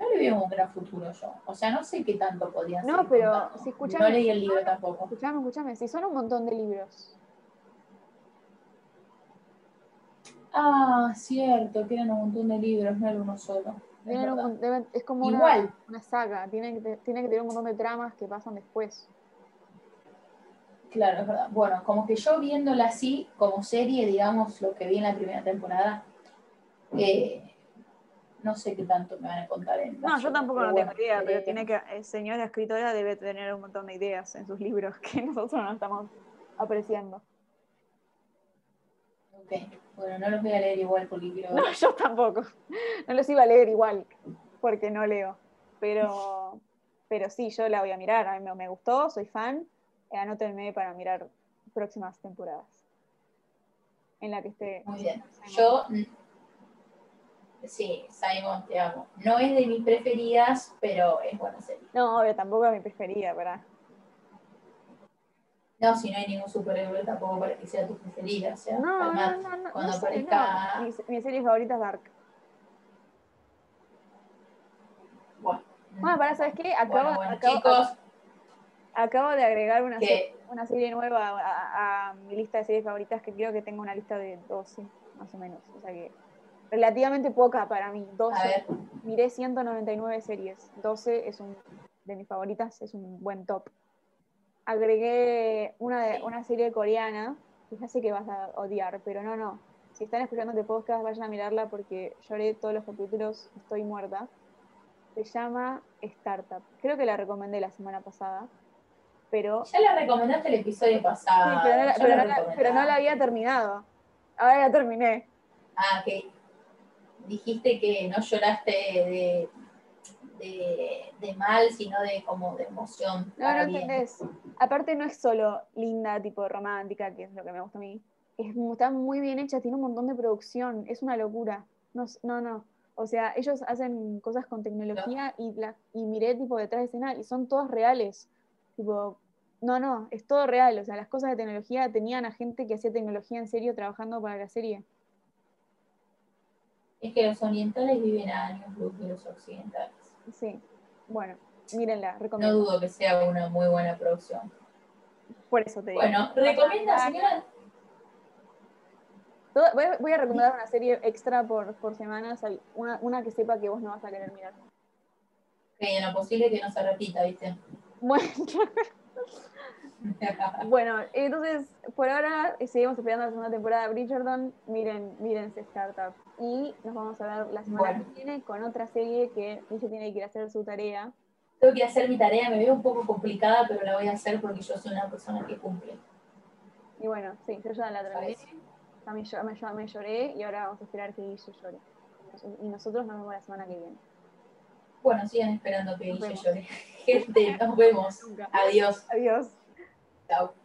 no 0.02 0.10
le 0.10 0.18
veo 0.18 0.44
un 0.44 0.50
gran 0.50 0.70
futuro 0.70 1.12
yo. 1.12 1.34
O 1.46 1.54
sea, 1.54 1.72
no 1.72 1.84
sé 1.84 2.04
qué 2.04 2.16
tanto 2.16 2.52
podría 2.52 2.82
ser. 2.82 2.92
No, 2.92 3.08
pero 3.08 3.50
si 3.64 3.70
escuchamos. 3.70 4.08
No 4.08 4.14
leí 4.14 4.30
el 4.30 4.42
libro 4.42 4.64
tampoco. 4.64 5.06
Escuchame, 5.06 5.40
escuchame, 5.40 5.76
si 5.76 5.88
son 5.88 6.06
un 6.06 6.14
montón 6.14 6.46
de 6.46 6.56
libros. 6.56 7.18
Ah, 10.54 11.14
cierto, 11.16 11.88
que 11.88 11.94
eran 11.94 12.12
un 12.12 12.20
montón 12.20 12.50
de 12.50 12.58
libros, 12.58 12.98
no 12.98 13.08
era 13.08 13.22
uno 13.22 13.38
solo. 13.38 13.76
es 14.92 15.04
como 15.04 15.28
Una, 15.28 15.74
una, 15.88 16.02
saga, 16.02 16.48
tiene 16.50 16.82
que, 16.82 16.98
tiene 16.98 17.22
que 17.22 17.28
tener 17.30 17.42
un 17.42 17.48
montón 17.48 17.66
de 17.66 17.74
tramas 17.76 18.14
que 18.16 18.28
pasan 18.28 18.56
después. 18.56 19.08
Claro, 20.90 21.22
es 21.22 21.28
verdad. 21.28 21.48
Bueno, 21.52 21.82
como 21.86 22.06
que 22.06 22.18
yo 22.18 22.38
viéndola 22.40 22.86
así, 22.86 23.30
como 23.38 23.64
serie, 23.64 24.06
digamos, 24.06 24.62
lo 24.62 24.74
que 24.76 24.88
vi 24.88 24.98
en 24.98 25.04
la 25.04 25.16
primera 25.16 25.42
temporada, 25.42 26.04
eh, 26.98 27.51
no 28.44 28.56
sé 28.56 28.76
qué 28.76 28.84
tanto 28.84 29.18
me 29.20 29.28
van 29.28 29.40
a 29.40 29.48
contar 29.48 29.80
en 29.80 30.00
No, 30.02 30.18
yo 30.20 30.32
tampoco 30.32 30.62
no 30.62 30.74
tengo 30.74 30.92
idea, 30.94 31.22
pero 31.26 31.40
eh, 31.40 31.42
tiene 31.42 31.66
que, 31.66 31.80
el 31.94 32.04
señora 32.04 32.46
escritora 32.46 32.94
debe 32.94 33.16
tener 33.16 33.54
un 33.54 33.62
montón 33.62 33.86
de 33.88 33.94
ideas 33.94 34.36
en 34.36 34.48
sus 34.48 34.60
libros 34.60 34.98
que 35.00 35.22
nosotros 35.22 35.62
no 35.62 35.72
estamos 35.72 36.10
apreciando. 36.58 37.22
Ok, 39.34 39.52
bueno, 39.96 40.20
no 40.20 40.30
los 40.30 40.42
voy 40.42 40.52
a 40.52 40.60
leer 40.60 40.80
igual 40.80 41.08
por 41.08 41.22
libro. 41.22 41.50
No, 41.52 41.72
yo 41.74 41.94
tampoco. 41.94 42.44
No 43.08 43.14
los 43.14 43.30
iba 43.30 43.44
a 43.44 43.46
leer 43.46 43.70
igual, 43.70 44.06
porque 44.60 44.90
no 44.90 45.06
leo. 45.06 45.38
Pero, 45.80 46.60
pero 47.08 47.30
sí, 47.30 47.50
yo 47.50 47.68
la 47.70 47.82
voy 47.82 47.92
a 47.92 47.98
mirar. 47.98 48.28
A 48.28 48.40
mí 48.40 48.50
me, 48.56 48.68
gustó, 48.68 49.10
soy 49.10 49.26
fan. 49.26 49.68
Eh, 50.12 50.18
anótenme 50.18 50.74
para 50.74 50.94
mirar 50.94 51.28
próximas 51.74 52.20
temporadas. 52.20 52.66
En 54.20 54.32
la 54.32 54.42
que 54.42 54.50
esté. 54.50 54.84
Muy 54.86 55.02
bien. 55.02 55.24
Yo 55.56 55.86
Sí, 57.66 58.06
Simon, 58.10 58.66
te 58.66 58.80
amo. 58.80 59.08
No 59.24 59.38
es 59.38 59.56
de 59.56 59.68
mis 59.68 59.84
preferidas, 59.84 60.76
pero 60.80 61.22
es 61.22 61.38
buena 61.38 61.62
serie. 61.62 61.88
No, 61.94 62.20
obvio, 62.20 62.36
tampoco 62.36 62.66
es 62.66 62.74
mi 62.74 62.80
preferida, 62.80 63.34
¿verdad? 63.34 63.62
No, 65.80 65.96
si 65.96 66.12
no 66.12 66.18
hay 66.18 66.28
ningún 66.28 66.50
superhéroe 66.50 67.04
tampoco 67.04 67.40
para 67.40 67.58
que 67.58 67.68
sea 67.68 67.88
tu 67.88 67.98
preferida. 67.98 68.54
O 68.54 68.58
sea, 68.58 68.78
no, 68.78 69.14
no, 69.14 69.58
no, 69.58 69.72
cuando 69.72 69.94
aparezca. 69.94 70.80
Mi, 71.08 71.22
serie 71.22 71.42
favorita 71.42 71.76
es 71.76 71.80
Dark. 71.80 72.02
Bueno. 75.40 75.62
Bueno, 76.00 76.18
para, 76.18 76.36
¿sabes 76.36 76.54
qué? 76.56 76.74
Acabo, 76.74 77.16
bueno, 77.16 77.34
acabo, 77.36 77.56
chicos, 77.56 77.94
acabo, 78.94 79.30
de 79.32 79.44
agregar 79.44 79.84
una, 79.84 80.00
serie, 80.00 80.36
una 80.50 80.66
serie 80.66 80.92
nueva 80.92 81.30
a, 81.40 82.10
a, 82.10 82.14
mi 82.14 82.36
lista 82.36 82.60
de 82.60 82.64
series 82.64 82.86
favoritas 82.86 83.22
que 83.22 83.34
creo 83.34 83.52
que 83.52 83.62
tengo 83.62 83.82
una 83.82 83.94
lista 83.94 84.18
de 84.18 84.40
12, 84.48 84.86
más 85.18 85.34
o 85.34 85.38
menos. 85.38 85.60
O 85.76 85.82
sea 85.82 85.92
que 85.92 86.12
relativamente 86.72 87.30
poca 87.32 87.68
para 87.68 87.92
mí. 87.92 88.08
12. 88.14 88.66
Miré 89.04 89.30
199 89.30 90.22
series. 90.22 90.72
12 90.82 91.28
es 91.28 91.40
un 91.40 91.56
de 92.06 92.16
mis 92.16 92.28
favoritas, 92.28 92.82
es 92.82 92.94
un 92.94 93.22
buen 93.22 93.46
top. 93.46 93.70
Agregué 94.66 95.76
una, 95.80 96.04
de, 96.06 96.24
una 96.24 96.44
serie 96.44 96.72
coreana, 96.72 97.36
que 97.70 97.78
ya 97.78 97.88
sé 97.88 98.02
que 98.02 98.12
vas 98.12 98.28
a 98.28 98.50
odiar, 98.56 99.02
pero 99.04 99.22
no, 99.22 99.36
no. 99.36 99.60
Si 99.92 100.06
están 100.06 100.22
escuchando 100.22 100.54
este 100.54 100.64
podcast, 100.64 101.04
vayan 101.04 101.24
a 101.24 101.28
mirarla 101.28 101.68
porque 101.68 102.16
lloré 102.28 102.54
todos 102.54 102.74
los 102.74 102.86
capítulos, 102.86 103.52
estoy 103.58 103.84
muerta. 103.84 104.28
Se 105.14 105.26
llama 105.26 105.82
Startup. 106.02 106.64
Creo 106.82 106.96
que 106.96 107.06
la 107.06 107.18
recomendé 107.18 107.60
la 107.60 107.70
semana 107.72 108.00
pasada. 108.00 108.48
Pero... 109.30 109.64
Ya 109.66 109.82
la 109.82 109.96
recomendaste 109.96 110.48
el 110.48 110.56
episodio 110.56 111.02
pasado. 111.02 111.62
Sí, 111.62 112.04
pero, 112.56 112.74
no 112.74 112.84
la, 112.84 112.96
había 112.96 113.18
terminado. 113.18 113.84
Ahora 114.38 114.68
ya 114.68 114.72
terminé. 114.72 115.28
Ah, 115.76 116.02
ok 116.02 116.41
dijiste 117.28 117.80
que 117.80 118.08
no 118.10 118.22
lloraste 118.22 118.72
de, 118.72 119.50
de, 121.20 121.34
mal, 121.36 121.70
sino 121.72 122.00
de 122.02 122.24
como 122.26 122.56
de 122.56 122.64
emoción. 122.64 123.32
No, 123.38 123.54
no 123.54 123.62
entendés. 123.62 124.24
Aparte 124.60 124.96
no 124.96 125.06
es 125.06 125.18
solo 125.18 125.62
linda, 125.76 126.22
tipo 126.22 126.48
romántica, 126.48 127.14
que 127.16 127.24
es 127.24 127.34
lo 127.34 127.44
que 127.44 127.52
me 127.52 127.62
gusta 127.62 127.78
a 127.78 127.82
mí. 127.82 128.02
Es, 128.38 128.56
está 128.56 128.90
muy 128.90 129.20
bien 129.20 129.40
hecha, 129.40 129.62
tiene 129.62 129.76
un 129.76 129.84
montón 129.84 130.08
de 130.08 130.16
producción, 130.16 130.86
es 130.88 131.02
una 131.04 131.18
locura. 131.18 131.66
No, 131.94 132.06
no, 132.24 132.42
no. 132.42 132.66
O 132.96 133.08
sea, 133.08 133.34
ellos 133.36 133.64
hacen 133.68 134.20
cosas 134.20 134.46
con 134.46 134.64
tecnología 134.64 135.34
y, 135.38 135.54
la, 135.54 135.76
y 135.94 136.06
miré 136.06 136.36
tipo 136.36 136.58
detrás 136.58 136.82
de 136.82 136.86
escena 136.86 137.16
y 137.16 137.24
son 137.24 137.48
todas 137.48 137.70
reales. 137.70 138.28
Tipo, 138.76 139.18
no, 139.62 139.80
no, 139.80 140.08
es 140.12 140.26
todo 140.26 140.48
real. 140.48 140.78
O 140.80 140.86
sea, 140.86 140.96
las 140.96 141.08
cosas 141.08 141.32
de 141.32 141.38
tecnología 141.38 141.92
tenían 141.92 142.26
a 142.26 142.32
gente 142.32 142.68
que 142.68 142.76
hacía 142.76 142.92
tecnología 142.92 143.40
en 143.40 143.48
serio 143.48 143.76
trabajando 143.76 144.22
para 144.22 144.38
la 144.38 144.50
serie 144.50 144.84
es 147.02 147.14
que 147.14 147.28
los 147.28 147.42
orientales 147.42 148.02
viven 148.02 148.30
a 148.30 148.48
años 148.48 148.78
luz 148.78 148.98
de 149.00 149.10
los 149.10 149.26
occidentales. 149.26 149.92
Sí, 150.34 150.62
bueno, 151.08 151.36
mírenla, 151.74 152.18
recomiendo. 152.20 152.58
No 152.58 152.64
dudo 152.64 152.80
que 152.80 152.90
sea 152.90 153.24
una 153.24 153.50
muy 153.50 153.68
buena 153.68 153.98
producción. 153.98 154.52
Por 155.50 155.62
eso 155.62 155.82
te 155.82 155.92
digo. 155.92 156.02
Bueno, 156.02 156.32
¿recomienda, 156.36 157.00
señora? 157.00 157.44
Voy 160.00 160.14
a, 160.14 160.18
recomendar 160.18 160.54
una 160.54 160.68
serie 160.68 161.00
extra 161.04 161.44
por, 161.44 161.74
por 161.76 161.96
semana, 161.96 162.38
una, 162.76 163.00
una 163.02 163.22
que 163.22 163.32
sepa 163.32 163.60
que 163.60 163.68
vos 163.68 163.82
no 163.82 163.90
vas 163.90 164.04
a 164.06 164.10
querer 164.10 164.32
mirar. 164.32 164.54
Ok, 164.54 165.82
en 165.82 166.06
lo 166.06 166.14
posible 166.14 166.50
que 166.50 166.62
no 166.62 166.72
se 166.72 166.84
repita, 166.84 167.24
¿viste? 167.24 167.58
Bueno, 168.00 168.30
bueno, 170.66 171.00
entonces, 171.14 171.68
por 171.96 172.10
ahora 172.10 172.56
seguimos 172.66 172.98
esperando 172.98 173.26
la 173.26 173.32
segunda 173.32 173.52
temporada 173.52 173.88
de 173.88 173.94
Bridgerton. 173.94 174.54
Miren, 174.68 175.16
miren 175.20 175.46
ese 175.46 175.62
startup. 175.62 176.14
Y 176.40 176.74
nos 176.84 176.94
vamos 176.94 177.22
a 177.22 177.38
ver 177.44 177.54
la 177.54 177.64
semana 177.64 178.00
que 178.00 178.14
viene 178.16 178.42
con 178.42 178.64
otra 178.64 178.88
serie 178.88 179.30
que 179.32 179.62
ella 179.70 179.90
tiene 179.90 180.12
que 180.12 180.18
ir 180.18 180.24
a 180.24 180.28
hacer 180.28 180.50
su 180.50 180.64
tarea. 180.64 181.12
Tengo 181.60 181.74
que 181.74 181.80
ir 181.80 181.86
a 181.86 181.90
hacer 181.90 182.10
mi 182.10 182.18
tarea, 182.18 182.50
me 182.50 182.58
veo 182.58 182.74
un 182.74 182.82
poco 182.82 183.06
complicada, 183.06 183.66
pero 183.68 183.84
la 183.84 183.96
voy 183.96 184.08
a 184.08 184.14
hacer 184.14 184.42
porque 184.42 184.62
yo 184.62 184.78
soy 184.78 184.94
una 184.94 185.10
persona 185.10 185.46
que 185.46 185.58
cumple. 185.58 185.96
Y 187.00 187.08
bueno, 187.08 187.36
sí, 187.46 187.60
yo 187.64 187.72
ya 187.72 187.92
la 187.92 188.02
terminé. 188.02 188.36
También 189.06 189.26
yo, 189.26 189.44
me, 189.44 189.74
me, 189.74 189.88
lloré 189.88 190.34
y 190.36 190.44
ahora 190.44 190.66
vamos 190.66 190.82
a 190.82 190.84
esperar 190.84 191.14
que 191.14 191.22
Guille 191.22 191.52
llore. 191.62 191.80
Y 192.62 192.68
nosotros 192.68 193.06
nos 193.06 193.18
vemos 193.18 193.34
la 193.34 193.42
semana 193.42 193.66
que 193.66 193.76
viene. 193.76 193.98
Bueno, 195.02 195.28
sigan 195.28 195.50
esperando 195.50 195.98
que 195.98 196.06
Guille 196.06 196.36
llore. 196.36 196.62
Gente, 197.06 197.58
nos 197.58 197.76
vemos. 197.76 198.20
Adiós. 198.52 199.06
Adiós. 199.12 199.52
without 200.32 200.61